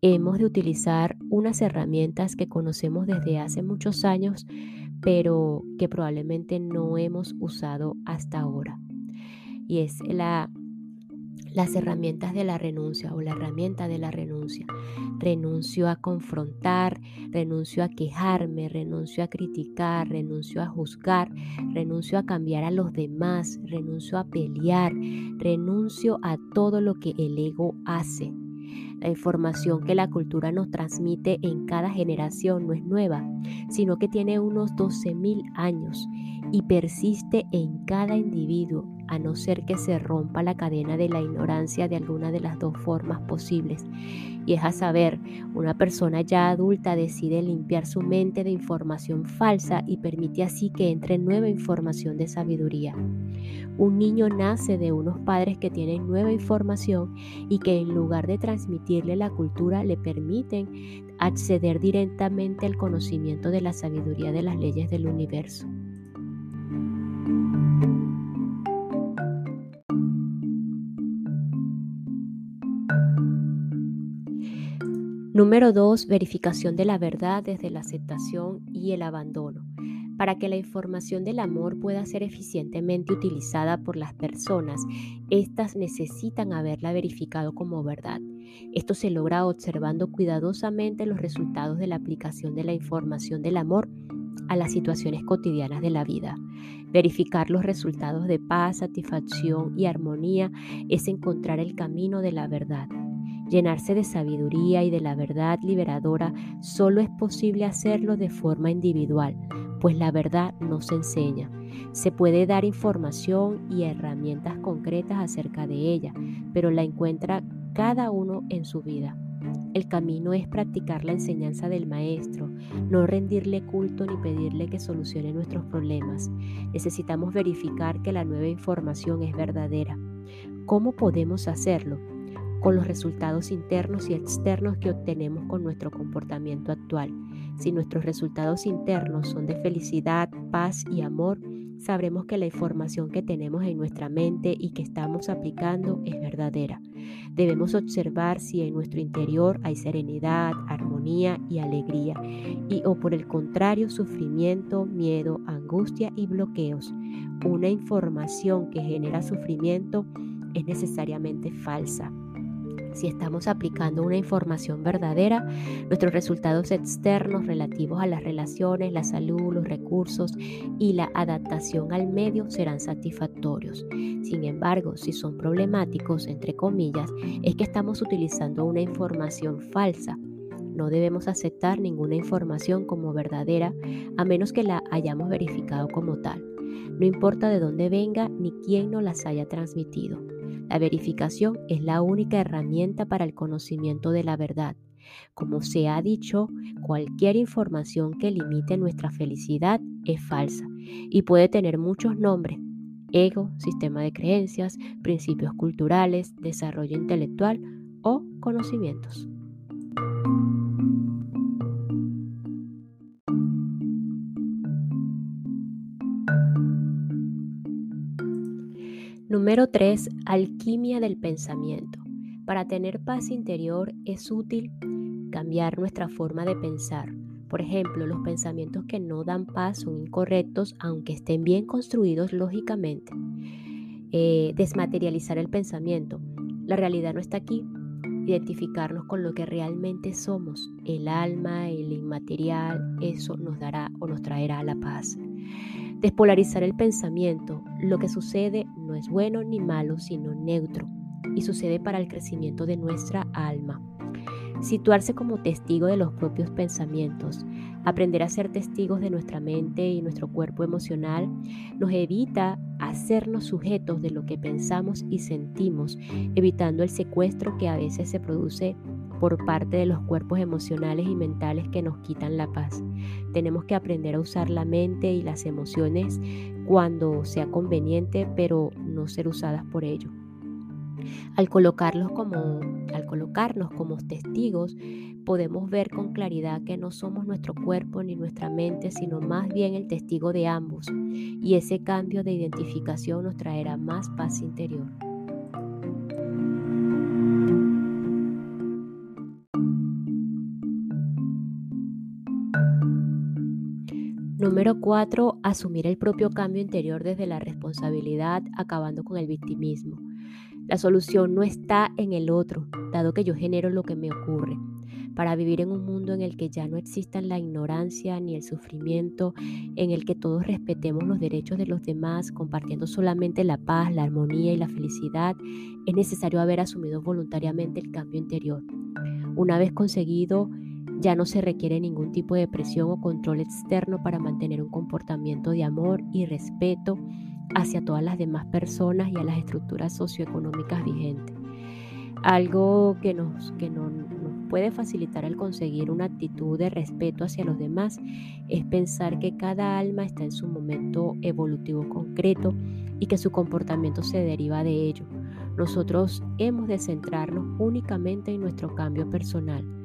hemos 0.00 0.38
de 0.38 0.44
utilizar 0.44 1.16
unas 1.30 1.62
herramientas 1.62 2.34
que 2.34 2.48
conocemos 2.48 3.06
desde 3.06 3.38
hace 3.38 3.62
muchos 3.62 4.04
años, 4.04 4.46
pero 5.00 5.62
que 5.78 5.88
probablemente 5.88 6.58
no 6.58 6.98
hemos 6.98 7.34
usado 7.38 7.96
hasta 8.06 8.40
ahora. 8.40 8.80
Y 9.68 9.80
es 9.80 10.00
la, 10.00 10.50
las 11.54 11.74
herramientas 11.74 12.34
de 12.34 12.44
la 12.44 12.58
renuncia 12.58 13.14
o 13.14 13.20
la 13.20 13.32
herramienta 13.32 13.88
de 13.88 13.98
la 13.98 14.10
renuncia. 14.10 14.66
Renuncio 15.18 15.88
a 15.88 15.96
confrontar, 15.96 17.00
renuncio 17.30 17.84
a 17.84 17.88
quejarme, 17.88 18.68
renuncio 18.68 19.24
a 19.24 19.28
criticar, 19.28 20.08
renuncio 20.08 20.62
a 20.62 20.66
juzgar, 20.66 21.30
renuncio 21.72 22.18
a 22.18 22.24
cambiar 22.24 22.64
a 22.64 22.70
los 22.70 22.92
demás, 22.92 23.60
renuncio 23.64 24.18
a 24.18 24.24
pelear, 24.24 24.92
renuncio 25.38 26.18
a 26.22 26.36
todo 26.54 26.80
lo 26.80 26.94
que 26.94 27.14
el 27.18 27.38
ego 27.38 27.74
hace. 27.84 28.32
Información 29.08 29.84
que 29.84 29.94
la 29.94 30.08
cultura 30.08 30.52
nos 30.52 30.70
transmite 30.70 31.38
en 31.42 31.66
cada 31.66 31.90
generación 31.90 32.66
no 32.66 32.72
es 32.72 32.84
nueva, 32.84 33.24
sino 33.70 33.98
que 33.98 34.08
tiene 34.08 34.38
unos 34.38 34.72
12.000 34.72 35.52
años 35.54 36.08
y 36.52 36.62
persiste 36.62 37.46
en 37.52 37.84
cada 37.84 38.16
individuo, 38.16 38.84
a 39.08 39.18
no 39.18 39.34
ser 39.36 39.64
que 39.64 39.76
se 39.76 39.98
rompa 39.98 40.42
la 40.42 40.56
cadena 40.56 40.96
de 40.96 41.08
la 41.08 41.20
ignorancia 41.20 41.88
de 41.88 41.96
alguna 41.96 42.30
de 42.30 42.40
las 42.40 42.58
dos 42.58 42.76
formas 42.78 43.20
posibles. 43.22 43.84
Y 44.44 44.54
es 44.54 44.64
a 44.64 44.72
saber, 44.72 45.18
una 45.54 45.76
persona 45.76 46.22
ya 46.22 46.50
adulta 46.50 46.96
decide 46.96 47.42
limpiar 47.42 47.86
su 47.86 48.00
mente 48.00 48.42
de 48.42 48.50
información 48.50 49.24
falsa 49.24 49.82
y 49.86 49.98
permite 49.98 50.42
así 50.42 50.70
que 50.70 50.90
entre 50.90 51.18
nueva 51.18 51.48
información 51.48 52.16
de 52.16 52.26
sabiduría. 52.26 52.94
Un 53.78 53.98
niño 53.98 54.28
nace 54.28 54.78
de 54.78 54.92
unos 54.92 55.18
padres 55.20 55.58
que 55.58 55.70
tienen 55.70 56.06
nueva 56.06 56.32
información 56.32 57.14
y 57.48 57.58
que 57.58 57.78
en 57.78 57.94
lugar 57.94 58.26
de 58.26 58.38
la 59.00 59.30
cultura 59.30 59.84
le 59.84 59.96
permiten 59.96 61.06
acceder 61.18 61.80
directamente 61.80 62.66
al 62.66 62.76
conocimiento 62.76 63.50
de 63.50 63.60
la 63.60 63.72
sabiduría 63.72 64.32
de 64.32 64.42
las 64.42 64.56
leyes 64.56 64.90
del 64.90 65.06
universo. 65.06 65.66
Número 75.34 75.72
2. 75.72 76.08
Verificación 76.08 76.76
de 76.76 76.84
la 76.84 76.98
verdad 76.98 77.42
desde 77.42 77.70
la 77.70 77.80
aceptación 77.80 78.60
y 78.70 78.92
el 78.92 79.00
abandono. 79.00 79.64
Para 80.22 80.38
que 80.38 80.48
la 80.48 80.54
información 80.54 81.24
del 81.24 81.40
amor 81.40 81.80
pueda 81.80 82.06
ser 82.06 82.22
eficientemente 82.22 83.12
utilizada 83.12 83.78
por 83.78 83.96
las 83.96 84.14
personas, 84.14 84.80
éstas 85.30 85.74
necesitan 85.74 86.52
haberla 86.52 86.92
verificado 86.92 87.52
como 87.56 87.82
verdad. 87.82 88.20
Esto 88.72 88.94
se 88.94 89.10
logra 89.10 89.44
observando 89.44 90.12
cuidadosamente 90.12 91.06
los 91.06 91.20
resultados 91.20 91.76
de 91.76 91.88
la 91.88 91.96
aplicación 91.96 92.54
de 92.54 92.62
la 92.62 92.72
información 92.72 93.42
del 93.42 93.56
amor 93.56 93.88
a 94.46 94.54
las 94.54 94.70
situaciones 94.70 95.24
cotidianas 95.24 95.82
de 95.82 95.90
la 95.90 96.04
vida. 96.04 96.36
Verificar 96.92 97.50
los 97.50 97.64
resultados 97.64 98.28
de 98.28 98.38
paz, 98.38 98.76
satisfacción 98.76 99.76
y 99.76 99.86
armonía 99.86 100.52
es 100.88 101.08
encontrar 101.08 101.58
el 101.58 101.74
camino 101.74 102.20
de 102.20 102.30
la 102.30 102.46
verdad. 102.46 102.86
Llenarse 103.52 103.94
de 103.94 104.02
sabiduría 104.02 104.82
y 104.82 104.88
de 104.88 105.02
la 105.02 105.14
verdad 105.14 105.58
liberadora 105.62 106.32
solo 106.62 107.02
es 107.02 107.10
posible 107.10 107.66
hacerlo 107.66 108.16
de 108.16 108.30
forma 108.30 108.70
individual, 108.70 109.36
pues 109.78 109.94
la 109.94 110.10
verdad 110.10 110.54
no 110.58 110.80
se 110.80 110.94
enseña. 110.94 111.50
Se 111.92 112.10
puede 112.10 112.46
dar 112.46 112.64
información 112.64 113.70
y 113.70 113.82
herramientas 113.82 114.56
concretas 114.60 115.18
acerca 115.18 115.66
de 115.66 115.74
ella, 115.74 116.14
pero 116.54 116.70
la 116.70 116.82
encuentra 116.82 117.42
cada 117.74 118.10
uno 118.10 118.42
en 118.48 118.64
su 118.64 118.80
vida. 118.80 119.18
El 119.74 119.86
camino 119.86 120.32
es 120.32 120.48
practicar 120.48 121.04
la 121.04 121.12
enseñanza 121.12 121.68
del 121.68 121.86
Maestro, 121.86 122.48
no 122.88 123.06
rendirle 123.06 123.66
culto 123.66 124.06
ni 124.06 124.16
pedirle 124.22 124.68
que 124.68 124.80
solucione 124.80 125.34
nuestros 125.34 125.66
problemas. 125.66 126.30
Necesitamos 126.72 127.34
verificar 127.34 128.00
que 128.00 128.12
la 128.12 128.24
nueva 128.24 128.48
información 128.48 129.22
es 129.22 129.36
verdadera. 129.36 129.98
¿Cómo 130.64 130.92
podemos 130.92 131.48
hacerlo? 131.48 132.11
Con 132.62 132.76
los 132.76 132.86
resultados 132.86 133.50
internos 133.50 134.08
y 134.08 134.14
externos 134.14 134.76
que 134.78 134.90
obtenemos 134.90 135.44
con 135.48 135.64
nuestro 135.64 135.90
comportamiento 135.90 136.70
actual. 136.70 137.12
Si 137.58 137.72
nuestros 137.72 138.04
resultados 138.04 138.66
internos 138.66 139.30
son 139.30 139.46
de 139.46 139.56
felicidad, 139.56 140.30
paz 140.52 140.84
y 140.90 141.02
amor, 141.02 141.40
sabremos 141.78 142.26
que 142.26 142.38
la 142.38 142.46
información 142.46 143.10
que 143.10 143.22
tenemos 143.22 143.64
en 143.64 143.76
nuestra 143.76 144.08
mente 144.08 144.54
y 144.56 144.70
que 144.70 144.82
estamos 144.82 145.28
aplicando 145.28 146.00
es 146.04 146.14
verdadera. 146.20 146.80
Debemos 147.34 147.74
observar 147.74 148.38
si 148.38 148.62
en 148.62 148.74
nuestro 148.74 149.00
interior 149.00 149.58
hay 149.64 149.74
serenidad, 149.74 150.52
armonía 150.68 151.40
y 151.48 151.58
alegría, 151.58 152.14
y 152.68 152.82
o 152.84 152.94
por 152.94 153.12
el 153.12 153.26
contrario 153.26 153.90
sufrimiento, 153.90 154.86
miedo, 154.86 155.40
angustia 155.46 156.12
y 156.14 156.28
bloqueos. 156.28 156.94
Una 157.44 157.68
información 157.68 158.70
que 158.70 158.80
genera 158.80 159.20
sufrimiento 159.20 160.06
es 160.54 160.64
necesariamente 160.64 161.50
falsa. 161.50 162.12
Si 162.92 163.06
estamos 163.06 163.48
aplicando 163.48 164.02
una 164.02 164.16
información 164.16 164.82
verdadera, 164.82 165.46
nuestros 165.86 166.12
resultados 166.12 166.70
externos 166.70 167.46
relativos 167.46 168.02
a 168.02 168.06
las 168.06 168.22
relaciones, 168.22 168.92
la 168.92 169.04
salud, 169.04 169.54
los 169.54 169.64
recursos 169.64 170.32
y 170.78 170.92
la 170.92 171.10
adaptación 171.14 171.92
al 171.92 172.06
medio 172.06 172.50
serán 172.50 172.80
satisfactorios. 172.80 173.86
Sin 173.90 174.44
embargo, 174.44 174.96
si 174.96 175.12
son 175.12 175.38
problemáticos, 175.38 176.26
entre 176.26 176.54
comillas, 176.54 177.10
es 177.42 177.56
que 177.56 177.64
estamos 177.64 178.02
utilizando 178.02 178.64
una 178.64 178.80
información 178.80 179.60
falsa. 179.60 180.18
No 180.74 180.88
debemos 180.88 181.28
aceptar 181.28 181.80
ninguna 181.80 182.14
información 182.14 182.86
como 182.86 183.12
verdadera 183.12 183.74
a 184.16 184.24
menos 184.24 184.52
que 184.52 184.62
la 184.62 184.82
hayamos 184.90 185.28
verificado 185.28 185.88
como 185.88 186.18
tal. 186.18 186.42
No 186.98 187.06
importa 187.06 187.48
de 187.48 187.60
dónde 187.60 187.88
venga 187.88 188.28
ni 188.28 188.52
quién 188.64 188.90
nos 188.90 189.02
las 189.02 189.26
haya 189.26 189.48
transmitido. 189.48 190.31
La 190.68 190.78
verificación 190.78 191.58
es 191.68 191.82
la 191.82 192.02
única 192.02 192.40
herramienta 192.40 193.06
para 193.06 193.24
el 193.24 193.34
conocimiento 193.34 194.10
de 194.10 194.24
la 194.24 194.36
verdad. 194.36 194.76
Como 195.34 195.60
se 195.62 195.88
ha 195.88 196.00
dicho, 196.00 196.48
cualquier 196.82 197.36
información 197.36 198.18
que 198.18 198.30
limite 198.30 198.76
nuestra 198.76 199.10
felicidad 199.10 199.80
es 200.04 200.22
falsa 200.22 200.64
y 200.78 201.22
puede 201.22 201.48
tener 201.48 201.78
muchos 201.78 202.16
nombres. 202.16 202.58
Ego, 203.12 203.50
sistema 203.58 204.02
de 204.02 204.12
creencias, 204.12 204.78
principios 205.02 205.52
culturales, 205.54 206.34
desarrollo 206.36 206.96
intelectual 206.96 207.60
o 208.02 208.22
conocimientos. 208.40 209.28
Número 219.42 219.66
3. 219.66 220.08
Alquimia 220.24 221.00
del 221.00 221.16
pensamiento. 221.16 221.98
Para 222.44 222.68
tener 222.68 223.00
paz 223.00 223.28
interior 223.28 223.92
es 224.04 224.30
útil 224.30 224.70
cambiar 225.32 225.80
nuestra 225.80 226.08
forma 226.08 226.44
de 226.44 226.54
pensar. 226.54 227.12
Por 227.48 227.60
ejemplo, 227.60 228.06
los 228.06 228.20
pensamientos 228.20 228.84
que 228.86 229.00
no 229.00 229.24
dan 229.24 229.46
paz 229.46 229.80
son 229.80 229.98
incorrectos 229.98 230.76
aunque 230.78 231.14
estén 231.14 231.42
bien 231.42 231.66
construidos 231.66 232.32
lógicamente. 232.32 233.12
Eh, 234.12 234.52
desmaterializar 234.54 235.38
el 235.38 235.48
pensamiento. 235.48 236.20
La 236.64 236.76
realidad 236.76 237.12
no 237.12 237.18
está 237.18 237.38
aquí. 237.38 237.66
Identificarnos 238.24 239.06
con 239.06 239.24
lo 239.24 239.34
que 239.34 239.44
realmente 239.44 240.14
somos, 240.14 240.70
el 240.84 241.08
alma, 241.08 241.68
el 241.68 241.90
inmaterial, 241.90 242.96
eso 243.00 243.36
nos 243.36 243.58
dará 243.58 243.90
o 243.98 244.06
nos 244.06 244.22
traerá 244.22 244.62
la 244.62 244.76
paz. 244.76 245.18
Despolarizar 246.02 246.64
el 246.64 246.74
pensamiento. 246.74 247.62
Lo 247.78 247.98
que 248.00 248.08
sucede 248.08 248.66
no 248.76 248.96
es 248.96 249.08
bueno 249.08 249.44
ni 249.44 249.60
malo, 249.60 250.00
sino 250.00 250.34
neutro 250.34 250.88
y 251.36 251.42
sucede 251.42 251.78
para 251.78 252.00
el 252.00 252.08
crecimiento 252.08 252.66
de 252.66 252.76
nuestra 252.76 253.28
alma. 253.32 253.80
Situarse 254.62 255.14
como 255.14 255.40
testigo 255.42 255.86
de 255.86 255.96
los 255.96 256.12
propios 256.14 256.50
pensamientos, 256.50 257.46
aprender 257.84 258.24
a 258.24 258.28
ser 258.28 258.50
testigos 258.50 259.00
de 259.00 259.10
nuestra 259.10 259.38
mente 259.38 259.88
y 259.88 260.02
nuestro 260.02 260.26
cuerpo 260.26 260.64
emocional, 260.64 261.28
nos 261.78 261.92
evita 261.92 262.58
hacernos 262.80 263.44
sujetos 263.44 264.02
de 264.02 264.10
lo 264.10 264.26
que 264.26 264.36
pensamos 264.36 265.04
y 265.08 265.20
sentimos, 265.20 265.98
evitando 266.34 266.82
el 266.82 266.90
secuestro 266.90 267.56
que 267.58 267.68
a 267.68 267.76
veces 267.76 268.10
se 268.10 268.18
produce 268.18 268.74
por 269.22 269.44
parte 269.44 269.76
de 269.76 269.86
los 269.86 270.00
cuerpos 270.00 270.40
emocionales 270.40 271.06
y 271.06 271.14
mentales 271.14 271.68
que 271.68 271.80
nos 271.80 271.96
quitan 271.98 272.36
la 272.36 272.48
paz. 272.48 272.82
Tenemos 273.32 273.66
que 273.66 273.76
aprender 273.76 274.16
a 274.16 274.18
usar 274.18 274.50
la 274.50 274.64
mente 274.64 275.12
y 275.12 275.22
las 275.22 275.46
emociones 275.46 276.20
cuando 276.66 277.24
sea 277.24 277.46
conveniente, 277.46 278.28
pero 278.34 278.70
no 278.84 279.06
ser 279.06 279.28
usadas 279.28 279.64
por 279.70 279.84
ello. 279.84 280.10
Al, 281.36 281.48
colocarlos 281.48 282.10
como, 282.10 282.58
al 282.92 283.06
colocarnos 283.06 283.70
como 283.70 283.96
testigos, 283.98 284.76
podemos 285.24 285.70
ver 285.70 285.90
con 285.90 286.12
claridad 286.12 286.60
que 286.64 286.76
no 286.76 286.90
somos 286.90 287.24
nuestro 287.24 287.54
cuerpo 287.54 288.02
ni 288.02 288.16
nuestra 288.16 288.50
mente, 288.50 288.90
sino 288.90 289.20
más 289.20 289.46
bien 289.46 289.74
el 289.74 289.86
testigo 289.86 290.32
de 290.32 290.48
ambos. 290.48 290.88
Y 291.12 291.54
ese 291.54 291.80
cambio 291.84 292.24
de 292.24 292.32
identificación 292.32 293.22
nos 293.22 293.36
traerá 293.36 293.76
más 293.76 294.10
paz 294.16 294.40
interior. 294.42 295.11
Número 304.42 304.80
4. 304.80 305.38
Asumir 305.44 305.86
el 305.86 305.96
propio 305.96 306.28
cambio 306.28 306.60
interior 306.60 307.04
desde 307.04 307.28
la 307.28 307.38
responsabilidad, 307.38 308.42
acabando 308.56 309.04
con 309.04 309.16
el 309.16 309.28
victimismo. 309.28 310.00
La 310.66 310.78
solución 310.78 311.32
no 311.32 311.44
está 311.44 311.92
en 311.96 312.12
el 312.12 312.28
otro, 312.28 312.66
dado 312.92 313.14
que 313.14 313.22
yo 313.22 313.36
genero 313.36 313.70
lo 313.70 313.84
que 313.84 313.94
me 313.94 314.10
ocurre. 314.10 314.58
Para 315.14 315.36
vivir 315.36 315.60
en 315.60 315.70
un 315.70 315.84
mundo 315.84 316.12
en 316.12 316.22
el 316.22 316.36
que 316.36 316.50
ya 316.50 316.66
no 316.66 316.76
existan 316.76 317.28
la 317.28 317.38
ignorancia 317.38 318.18
ni 318.18 318.34
el 318.34 318.42
sufrimiento, 318.42 319.32
en 319.76 319.92
el 319.92 320.04
que 320.04 320.16
todos 320.16 320.44
respetemos 320.44 321.04
los 321.04 321.20
derechos 321.20 321.56
de 321.56 321.66
los 321.66 321.80
demás, 321.84 322.32
compartiendo 322.32 322.88
solamente 322.88 323.44
la 323.44 323.58
paz, 323.58 323.94
la 323.94 324.02
armonía 324.02 324.52
y 324.52 324.56
la 324.56 324.68
felicidad, 324.68 325.36
es 325.86 325.94
necesario 325.94 326.40
haber 326.40 326.58
asumido 326.58 327.00
voluntariamente 327.00 327.78
el 327.78 327.92
cambio 327.92 328.18
interior. 328.18 328.64
Una 329.36 329.56
vez 329.60 329.70
conseguido, 329.72 330.50
ya 331.02 331.16
no 331.16 331.26
se 331.26 331.40
requiere 331.40 331.80
ningún 331.80 332.12
tipo 332.12 332.36
de 332.36 332.46
presión 332.46 332.88
o 332.88 333.00
control 333.00 333.40
externo 333.40 334.00
para 334.02 334.20
mantener 334.20 334.62
un 334.62 334.70
comportamiento 334.70 335.50
de 335.50 335.64
amor 335.64 336.00
y 336.12 336.26
respeto 336.26 336.96
hacia 337.56 337.84
todas 337.84 338.04
las 338.04 338.18
demás 338.18 338.46
personas 338.46 339.08
y 339.10 339.16
a 339.16 339.24
las 339.24 339.36
estructuras 339.36 339.96
socioeconómicas 339.96 340.84
vigentes. 340.84 341.36
Algo 342.22 342.96
que 343.02 343.14
nos, 343.14 343.50
que 343.58 343.68
nos 343.68 343.92
puede 344.48 344.70
facilitar 344.70 345.24
el 345.24 345.36
conseguir 345.36 345.90
una 345.90 346.04
actitud 346.04 346.56
de 346.56 346.70
respeto 346.70 347.24
hacia 347.24 347.44
los 347.44 347.58
demás 347.58 347.98
es 348.48 348.64
pensar 348.66 349.18
que 349.18 349.36
cada 349.36 349.80
alma 349.80 350.04
está 350.04 350.22
en 350.22 350.30
su 350.30 350.46
momento 350.46 351.16
evolutivo 351.22 351.88
concreto 351.88 352.54
y 353.00 353.06
que 353.06 353.18
su 353.18 353.32
comportamiento 353.32 354.04
se 354.04 354.18
deriva 354.18 354.62
de 354.62 354.70
ello. 354.70 355.04
Nosotros 355.56 356.22
hemos 356.38 356.68
de 356.68 356.78
centrarnos 356.78 357.44
únicamente 357.58 358.32
en 358.32 358.40
nuestro 358.40 358.72
cambio 358.76 359.10
personal. 359.10 359.81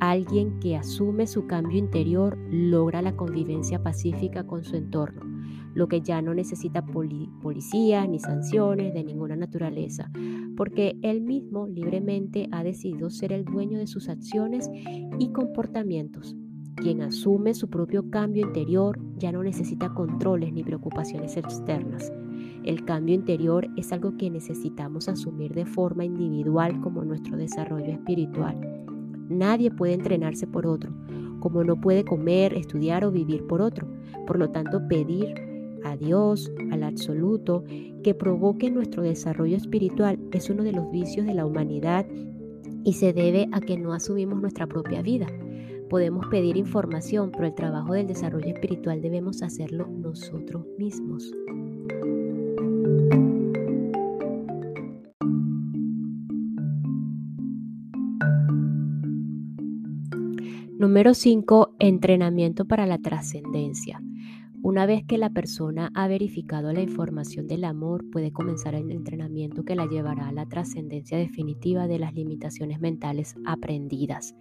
Alguien 0.00 0.58
que 0.60 0.76
asume 0.76 1.26
su 1.26 1.46
cambio 1.46 1.78
interior 1.78 2.38
logra 2.50 3.02
la 3.02 3.16
convivencia 3.16 3.82
pacífica 3.82 4.46
con 4.46 4.64
su 4.64 4.76
entorno 4.76 5.36
lo 5.76 5.88
que 5.88 6.00
ya 6.00 6.22
no 6.22 6.32
necesita 6.32 6.86
policías 6.86 8.08
ni 8.08 8.18
sanciones 8.18 8.94
de 8.94 9.04
ninguna 9.04 9.36
naturaleza, 9.36 10.10
porque 10.56 10.98
él 11.02 11.20
mismo 11.20 11.66
libremente 11.66 12.48
ha 12.50 12.64
decidido 12.64 13.10
ser 13.10 13.30
el 13.30 13.44
dueño 13.44 13.78
de 13.78 13.86
sus 13.86 14.08
acciones 14.08 14.70
y 15.18 15.28
comportamientos. 15.32 16.34
Quien 16.76 17.02
asume 17.02 17.52
su 17.52 17.68
propio 17.68 18.10
cambio 18.10 18.46
interior 18.46 18.98
ya 19.18 19.32
no 19.32 19.42
necesita 19.42 19.92
controles 19.92 20.50
ni 20.54 20.64
preocupaciones 20.64 21.36
externas. 21.36 22.10
El 22.64 22.86
cambio 22.86 23.14
interior 23.14 23.68
es 23.76 23.92
algo 23.92 24.16
que 24.16 24.30
necesitamos 24.30 25.10
asumir 25.10 25.52
de 25.52 25.66
forma 25.66 26.06
individual 26.06 26.80
como 26.80 27.04
nuestro 27.04 27.36
desarrollo 27.36 27.92
espiritual. 27.92 28.75
Nadie 29.28 29.70
puede 29.70 29.94
entrenarse 29.94 30.46
por 30.46 30.66
otro, 30.66 30.90
como 31.40 31.64
no 31.64 31.80
puede 31.80 32.04
comer, 32.04 32.54
estudiar 32.54 33.04
o 33.04 33.10
vivir 33.10 33.46
por 33.46 33.60
otro. 33.60 33.86
Por 34.26 34.38
lo 34.38 34.50
tanto, 34.50 34.86
pedir 34.88 35.34
a 35.84 35.96
Dios, 35.96 36.50
al 36.70 36.82
absoluto, 36.82 37.64
que 38.02 38.14
provoque 38.14 38.70
nuestro 38.70 39.02
desarrollo 39.02 39.56
espiritual 39.56 40.18
es 40.32 40.50
uno 40.50 40.62
de 40.62 40.72
los 40.72 40.90
vicios 40.90 41.26
de 41.26 41.34
la 41.34 41.46
humanidad 41.46 42.06
y 42.84 42.92
se 42.94 43.12
debe 43.12 43.48
a 43.52 43.60
que 43.60 43.78
no 43.78 43.92
asumimos 43.92 44.40
nuestra 44.40 44.66
propia 44.66 45.02
vida. 45.02 45.26
Podemos 45.88 46.26
pedir 46.26 46.56
información, 46.56 47.30
pero 47.30 47.46
el 47.46 47.54
trabajo 47.54 47.94
del 47.94 48.06
desarrollo 48.06 48.48
espiritual 48.48 49.00
debemos 49.00 49.42
hacerlo 49.42 49.86
nosotros 49.88 50.64
mismos. 50.78 51.32
Número 60.78 61.14
5. 61.14 61.76
Entrenamiento 61.78 62.66
para 62.66 62.84
la 62.84 62.98
trascendencia. 62.98 64.02
Una 64.62 64.84
vez 64.84 65.04
que 65.06 65.16
la 65.16 65.30
persona 65.30 65.90
ha 65.94 66.06
verificado 66.06 66.70
la 66.70 66.82
información 66.82 67.46
del 67.46 67.64
amor, 67.64 68.04
puede 68.10 68.30
comenzar 68.30 68.74
el 68.74 68.90
entrenamiento 68.90 69.64
que 69.64 69.74
la 69.74 69.86
llevará 69.86 70.28
a 70.28 70.32
la 70.32 70.44
trascendencia 70.44 71.16
definitiva 71.16 71.86
de 71.86 71.98
las 71.98 72.12
limitaciones 72.12 72.78
mentales 72.78 73.36
aprendidas. 73.46 74.34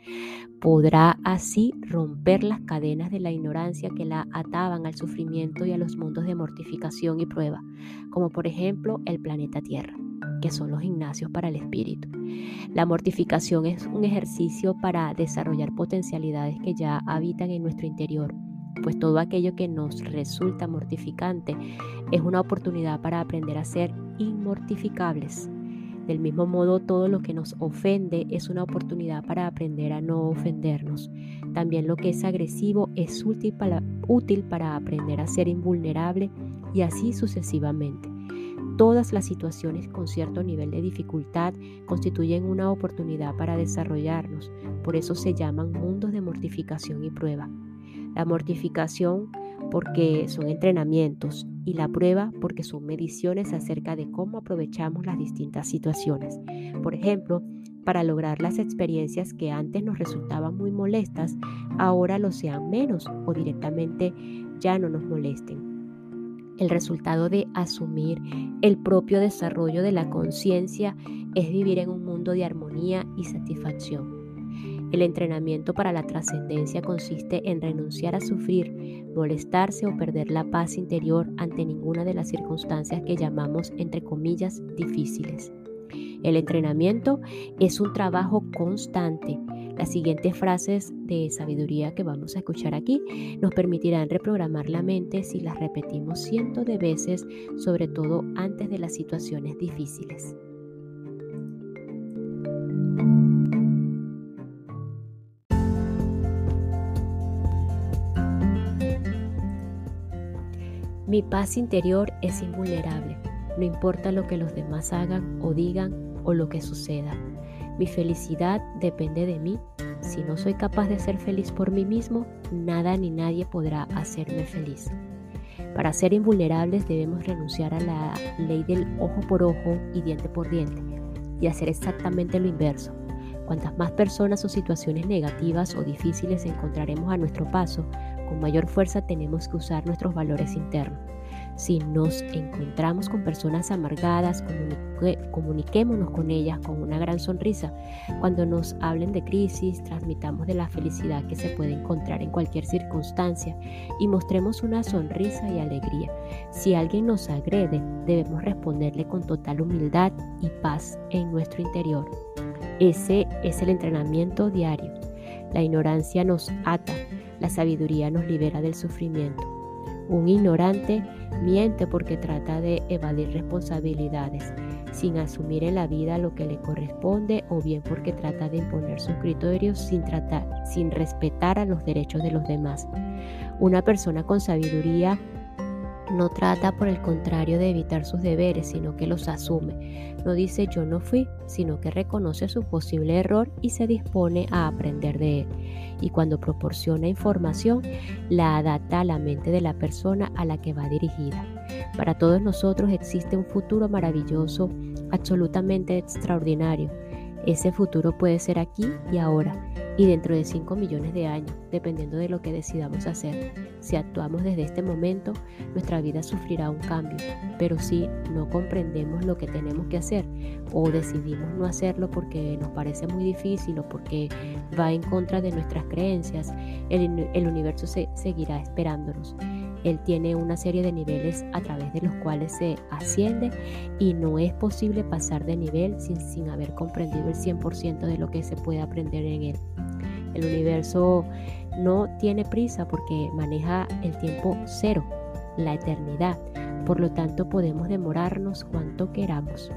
Podrá 0.60 1.20
así 1.24 1.74
romper 1.80 2.44
las 2.44 2.60
cadenas 2.62 3.12
de 3.12 3.22
la 3.22 3.32
ignorancia 3.32 3.90
que 3.96 4.04
la 4.04 4.28
ataban 4.34 4.86
al 4.86 4.96
sufrimiento 4.96 5.66
y 5.66 5.72
a 5.72 5.78
los 5.78 5.96
mundos 5.96 6.26
de 6.26 6.36
mortificación 6.36 7.22
y 7.22 7.28
prueba, 7.28 7.64
como 8.10 8.30
por 8.30 8.46
ejemplo 8.46 9.00
el 9.06 9.22
planeta 9.22 9.62
Tierra 9.62 9.96
que 10.42 10.52
son 10.52 10.72
los 10.72 10.82
gimnasios 10.82 11.32
para 11.32 11.50
el 11.50 11.56
espíritu. 11.56 12.10
La 12.74 12.86
mortificación 12.86 13.66
es 13.66 13.86
un 13.86 14.04
ejercicio 14.04 14.76
para 14.82 15.14
desarrollar 15.14 15.74
potencialidades 15.76 16.58
que 16.64 16.74
ya 16.74 17.02
habitan 17.06 17.52
en 17.52 17.64
nuestro 17.64 17.88
interior 17.88 18.34
pues 18.84 19.00
todo 19.00 19.20
aquello 19.20 19.56
que 19.56 19.68
nos 19.68 20.04
resulta 20.04 20.68
mortificante 20.68 21.56
es 22.12 22.22
una 22.22 22.42
oportunidad 22.42 23.02
para 23.02 23.20
aprender 23.20 23.58
a 23.58 23.66
ser 23.66 23.94
inmortificables. 24.18 25.50
Del 26.08 26.20
mismo 26.20 26.46
modo, 26.46 26.80
todo 26.80 27.08
lo 27.08 27.20
que 27.22 27.34
nos 27.34 27.56
ofende 27.58 28.28
es 28.30 28.48
una 28.48 28.62
oportunidad 28.62 29.26
para 29.26 29.48
aprender 29.48 29.92
a 29.92 30.02
no 30.02 30.30
ofendernos. 30.30 31.10
También 31.56 31.88
lo 31.88 31.96
que 31.96 32.10
es 32.10 32.24
agresivo 32.24 32.92
es 32.96 33.26
útil 33.26 33.54
para, 33.54 34.76
aprender 34.76 35.20
a 35.20 35.26
ser 35.26 35.48
invulnerable 35.48 36.30
y 36.76 36.82
así 36.82 37.12
sucesivamente. 37.12 38.15
Todas 38.78 39.14
las 39.14 39.26
situaciones 39.26 39.88
con 39.88 40.08
cierto 40.08 40.44
nivel 40.44 40.72
de 40.72 40.82
dificultad 40.82 41.54
constituyen 41.86 42.44
una 42.44 42.72
oportunidad 42.72 43.36
para 43.36 43.56
desarrollarnos. 43.56 44.52
Por 44.84 44.96
eso 44.96 45.16
se 45.16 45.34
llaman 45.34 45.72
mundos 45.72 46.12
de 46.12 46.22
mortificación 46.22 47.04
y 47.04 47.10
prueba 47.10 47.50
la 48.16 48.26
mortificación 48.26 49.30
porque 49.70 50.28
son 50.28 50.48
entrenamientos 50.48 51.46
y 51.66 51.74
la 51.74 51.88
prueba 51.88 52.32
porque 52.40 52.64
son 52.64 52.86
mediciones 52.86 53.54
acerca 53.54 53.96
de 53.96 54.10
cómo 54.10 54.40
aprovechamos 54.40 55.06
las 55.06 55.18
distintas 55.18 55.68
situaciones. 55.68 56.40
Por 56.82 56.96
ejemplo, 56.96 57.44
para 57.84 58.04
lograr 58.04 58.42
las 58.42 58.58
experiencias 58.58 59.34
que 59.34 59.52
antes 59.52 59.84
nos 59.84 60.00
resultaban 60.00 60.56
muy 60.58 60.72
molestas, 60.72 61.36
ahora 61.78 62.18
lo 62.18 62.32
sean 62.32 62.70
menos 62.70 63.08
o 63.26 63.34
directamente 63.34 64.14
ya 64.60 64.80
no 64.80 64.90
nos 64.90 65.04
molesten. 65.04 65.65
El 66.58 66.70
resultado 66.70 67.30
de 67.30 67.48
asumir 67.54 68.22
el 68.62 68.78
propio 68.78 69.20
desarrollo 69.20 69.84
de 69.84 69.92
la 69.92 70.10
conciencia 70.10 70.96
es 71.36 71.50
vivir 71.50 71.80
en 71.80 71.90
un 71.90 72.06
mundo 72.06 72.32
de 72.32 72.46
armonía 72.46 73.06
y 73.18 73.26
satisfacción. 73.26 74.26
El 74.92 75.02
entrenamiento 75.02 75.74
para 75.74 75.92
la 75.92 76.08
trascendencia 76.08 76.82
consiste 76.82 77.50
en 77.50 77.60
renunciar 77.60 78.16
a 78.16 78.22
sufrir, 78.22 79.06
molestarse 79.14 79.86
o 79.86 79.98
perder 79.98 80.32
la 80.32 80.46
paz 80.46 80.78
interior 80.78 81.28
ante 81.38 81.66
ninguna 81.66 82.06
de 82.06 82.14
las 82.14 82.30
circunstancias 82.30 83.02
que 83.06 83.18
llamamos, 83.18 83.74
entre 83.78 84.02
comillas, 84.02 84.62
difíciles. 84.78 85.52
El 86.26 86.38
entrenamiento 86.38 87.20
es 87.60 87.80
un 87.80 87.94
trabajo 87.94 88.44
constante. 88.58 89.38
Las 89.78 89.92
siguientes 89.92 90.36
frases 90.36 90.92
de 91.06 91.30
sabiduría 91.30 91.94
que 91.94 92.02
vamos 92.02 92.36
a 92.36 92.40
escuchar 92.40 92.74
aquí 92.74 93.00
nos 93.40 93.54
permitirán 93.54 94.10
reprogramar 94.10 94.68
la 94.68 94.82
mente 94.82 95.22
si 95.22 95.40
las 95.40 95.60
repetimos 95.60 96.24
cientos 96.24 96.66
de 96.66 96.80
veces, 96.80 97.28
sobre 97.58 97.88
todo 97.88 98.24
antes 98.38 98.72
de 98.72 98.80
las 98.80 98.96
situaciones 98.96 99.56
difíciles. 99.60 100.36
Mi 111.06 111.22
paz 111.22 111.56
interior 111.56 112.12
es 112.24 112.42
invulnerable, 112.42 113.16
no 113.60 113.64
importa 113.64 114.12
lo 114.12 114.26
que 114.26 114.38
los 114.38 114.56
demás 114.56 114.92
hagan 114.92 115.40
o 115.44 115.54
digan 115.54 116.05
o 116.26 116.34
lo 116.34 116.50
que 116.50 116.62
suceda. 116.62 117.14
Mi 117.80 117.88
felicidad 117.88 118.62
depende 118.80 119.26
de 119.26 119.40
mí. 119.40 119.60
Si 120.02 120.22
no 120.24 120.38
soy 120.38 120.54
capaz 120.54 120.88
de 120.88 121.00
ser 121.00 121.18
feliz 121.18 121.52
por 121.52 121.72
mí 121.72 121.86
mismo, 121.86 122.26
nada 122.52 122.96
ni 122.98 123.10
nadie 123.10 123.46
podrá 123.46 123.84
hacerme 123.96 124.44
feliz. 124.44 124.92
Para 125.74 125.94
ser 125.94 126.14
invulnerables 126.14 126.88
debemos 126.88 127.26
renunciar 127.26 127.74
a 127.74 127.80
la 127.80 128.14
ley 128.38 128.64
del 128.64 128.86
ojo 129.00 129.20
por 129.28 129.44
ojo 129.44 129.78
y 129.94 130.02
diente 130.02 130.30
por 130.30 130.50
diente 130.50 130.82
y 131.42 131.48
hacer 131.48 131.70
exactamente 131.70 132.40
lo 132.40 132.48
inverso. 132.48 132.94
Cuantas 133.46 133.78
más 133.78 133.92
personas 133.92 134.44
o 134.44 134.50
situaciones 134.50 135.06
negativas 135.06 135.76
o 135.76 135.84
difíciles 135.84 136.46
encontraremos 136.46 137.14
a 137.14 137.18
nuestro 137.18 137.50
paso, 137.52 137.86
con 138.28 138.40
mayor 138.40 138.68
fuerza 138.68 139.06
tenemos 139.06 139.48
que 139.48 139.58
usar 139.58 139.86
nuestros 139.86 140.14
valores 140.14 140.56
internos. 140.56 141.00
Si 141.56 141.80
nos 141.80 142.22
encontramos 142.22 143.08
con 143.08 143.24
personas 143.24 143.72
amargadas, 143.72 144.44
comuniquémonos 145.32 146.12
con 146.12 146.30
ellas 146.30 146.60
con 146.60 146.82
una 146.82 147.00
gran 147.00 147.18
sonrisa. 147.18 147.74
Cuando 148.20 148.46
nos 148.46 148.76
hablen 148.82 149.14
de 149.14 149.24
crisis, 149.24 149.82
transmitamos 149.84 150.48
de 150.48 150.56
la 150.56 150.68
felicidad 150.68 151.26
que 151.28 151.36
se 151.36 151.50
puede 151.52 151.74
encontrar 151.74 152.22
en 152.22 152.32
cualquier 152.32 152.66
circunstancia 152.66 153.58
y 154.00 154.08
mostremos 154.08 154.64
una 154.64 154.84
sonrisa 154.84 155.50
y 155.50 155.60
alegría. 155.60 156.12
Si 156.52 156.76
alguien 156.76 157.06
nos 157.06 157.30
agrede, 157.30 157.82
debemos 158.06 158.44
responderle 158.44 159.08
con 159.08 159.24
total 159.24 159.62
humildad 159.62 160.12
y 160.42 160.50
paz 160.62 161.00
en 161.12 161.32
nuestro 161.32 161.62
interior. 161.62 162.10
Ese 162.82 163.26
es 163.44 163.62
el 163.62 163.70
entrenamiento 163.70 164.50
diario. 164.50 164.94
La 165.54 165.64
ignorancia 165.64 166.26
nos 166.26 166.52
ata, 166.66 166.94
la 167.40 167.50
sabiduría 167.50 168.12
nos 168.12 168.26
libera 168.26 168.62
del 168.62 168.76
sufrimiento. 168.76 169.55
Un 170.08 170.28
ignorante 170.28 171.04
miente 171.42 171.88
porque 171.88 172.18
trata 172.18 172.62
de 172.62 172.82
evadir 172.90 173.32
responsabilidades, 173.32 174.54
sin 174.92 175.18
asumir 175.18 175.64
en 175.64 175.76
la 175.76 175.88
vida 175.88 176.18
lo 176.18 176.34
que 176.36 176.46
le 176.46 176.60
corresponde 176.60 177.44
o 177.50 177.62
bien 177.62 177.82
porque 177.82 178.14
trata 178.14 178.50
de 178.50 178.58
imponer 178.58 179.00
sus 179.00 179.16
criterios 179.16 179.80
sin, 179.80 180.92
respetar 180.92 181.60
a 181.60 181.66
los 181.66 181.84
derechos 181.86 182.22
de 182.24 182.32
los 182.32 182.48
demás. 182.48 182.88
Una 183.60 183.82
persona 183.82 184.24
con 184.24 184.40
sabiduría 184.40 185.20
no 186.12 186.30
trata 186.30 186.72
por 186.72 186.88
el 186.88 187.02
contrario 187.02 187.58
de 187.58 187.72
evitar 187.72 188.06
sus 188.06 188.22
deberes, 188.22 188.68
sino 188.68 188.96
que 188.96 189.08
los 189.08 189.28
asume. 189.28 190.15
No 190.26 190.34
dice 190.34 190.68
yo 190.68 190.86
no 190.86 191.00
fui, 191.00 191.28
sino 191.46 191.80
que 191.80 191.92
reconoce 191.92 192.48
su 192.48 192.64
posible 192.64 193.20
error 193.20 193.52
y 193.62 193.70
se 193.70 193.86
dispone 193.86 194.48
a 194.52 194.68
aprender 194.68 195.20
de 195.20 195.42
él. 195.42 195.48
Y 196.02 196.10
cuando 196.10 196.40
proporciona 196.40 197.08
información, 197.08 197.84
la 198.30 198.58
adapta 198.58 199.02
a 199.02 199.06
la 199.06 199.20
mente 199.20 199.52
de 199.52 199.62
la 199.62 199.76
persona 199.76 200.32
a 200.36 200.44
la 200.44 200.60
que 200.60 200.74
va 200.74 200.90
dirigida. 200.90 201.46
Para 201.96 202.18
todos 202.18 202.42
nosotros 202.42 202.92
existe 202.92 203.38
un 203.38 203.46
futuro 203.46 203.88
maravilloso, 203.88 204.70
absolutamente 205.12 205.98
extraordinario. 205.98 206.92
Ese 207.46 207.72
futuro 207.72 208.18
puede 208.18 208.40
ser 208.40 208.58
aquí 208.60 208.86
y 209.12 209.18
ahora 209.18 209.54
y 209.98 210.06
dentro 210.08 210.36
de 210.36 210.44
5 210.44 210.76
millones 210.76 211.14
de 211.14 211.28
años, 211.28 211.54
dependiendo 211.72 212.18
de 212.18 212.28
lo 212.28 212.42
que 212.42 212.52
decidamos 212.52 213.08
hacer. 213.08 213.54
Si 213.80 213.96
actuamos 213.96 214.44
desde 214.44 214.64
este 214.64 214.82
momento, 214.82 215.32
nuestra 215.74 216.02
vida 216.02 216.22
sufrirá 216.22 216.70
un 216.70 216.80
cambio, 216.80 217.18
pero 217.58 217.80
si 217.80 218.10
no 218.34 218.50
comprendemos 218.50 219.26
lo 219.26 219.38
que 219.38 219.48
tenemos 219.48 219.88
que 219.88 219.98
hacer 219.98 220.26
o 220.74 220.90
decidimos 220.90 221.54
no 221.56 221.66
hacerlo 221.66 222.10
porque 222.10 222.58
nos 222.60 222.70
parece 222.70 223.08
muy 223.08 223.24
difícil 223.24 223.80
o 223.80 223.88
porque 223.88 224.28
va 224.78 224.92
en 224.92 225.04
contra 225.04 225.40
de 225.40 225.52
nuestras 225.52 225.86
creencias, 225.86 226.54
el, 226.90 227.48
universo 227.48 227.88
se, 227.88 228.10
seguirá 228.16 228.60
esperándonos. 228.60 229.36
Él 229.86 230.00
tiene 230.00 230.36
una 230.36 230.58
serie 230.58 230.82
de 230.82 230.92
niveles 230.92 231.46
a 231.54 231.62
través 231.62 231.94
de 231.94 232.02
los 232.02 232.16
cuales 232.16 232.52
se 232.52 232.76
asciende 232.90 233.52
y 234.00 234.16
no 234.16 234.40
es 234.40 234.52
posible 234.54 235.04
pasar 235.04 235.46
de 235.46 235.56
nivel 235.56 236.02
sin, 236.02 236.20
sin 236.20 236.50
haber 236.50 236.74
comprendido 236.74 237.30
el 237.30 237.36
100% 237.36 238.00
de 238.00 238.18
lo 238.18 238.30
que 238.30 238.42
se 238.42 238.56
puede 238.56 238.82
aprender 238.82 239.24
en 239.24 239.44
él. 239.44 239.56
El 240.34 240.44
universo 240.44 241.24
no 241.78 242.10
tiene 242.20 242.44
prisa 242.44 242.88
porque 242.88 243.30
maneja 243.36 243.88
el 244.02 244.18
tiempo 244.18 244.58
cero, 244.66 245.06
la 245.56 245.76
eternidad. 245.76 246.38
Por 246.86 247.00
lo 247.00 247.12
tanto, 247.12 247.48
podemos 247.48 247.88
demorarnos 247.88 248.64
cuanto 248.64 249.14
queramos. 249.14 249.72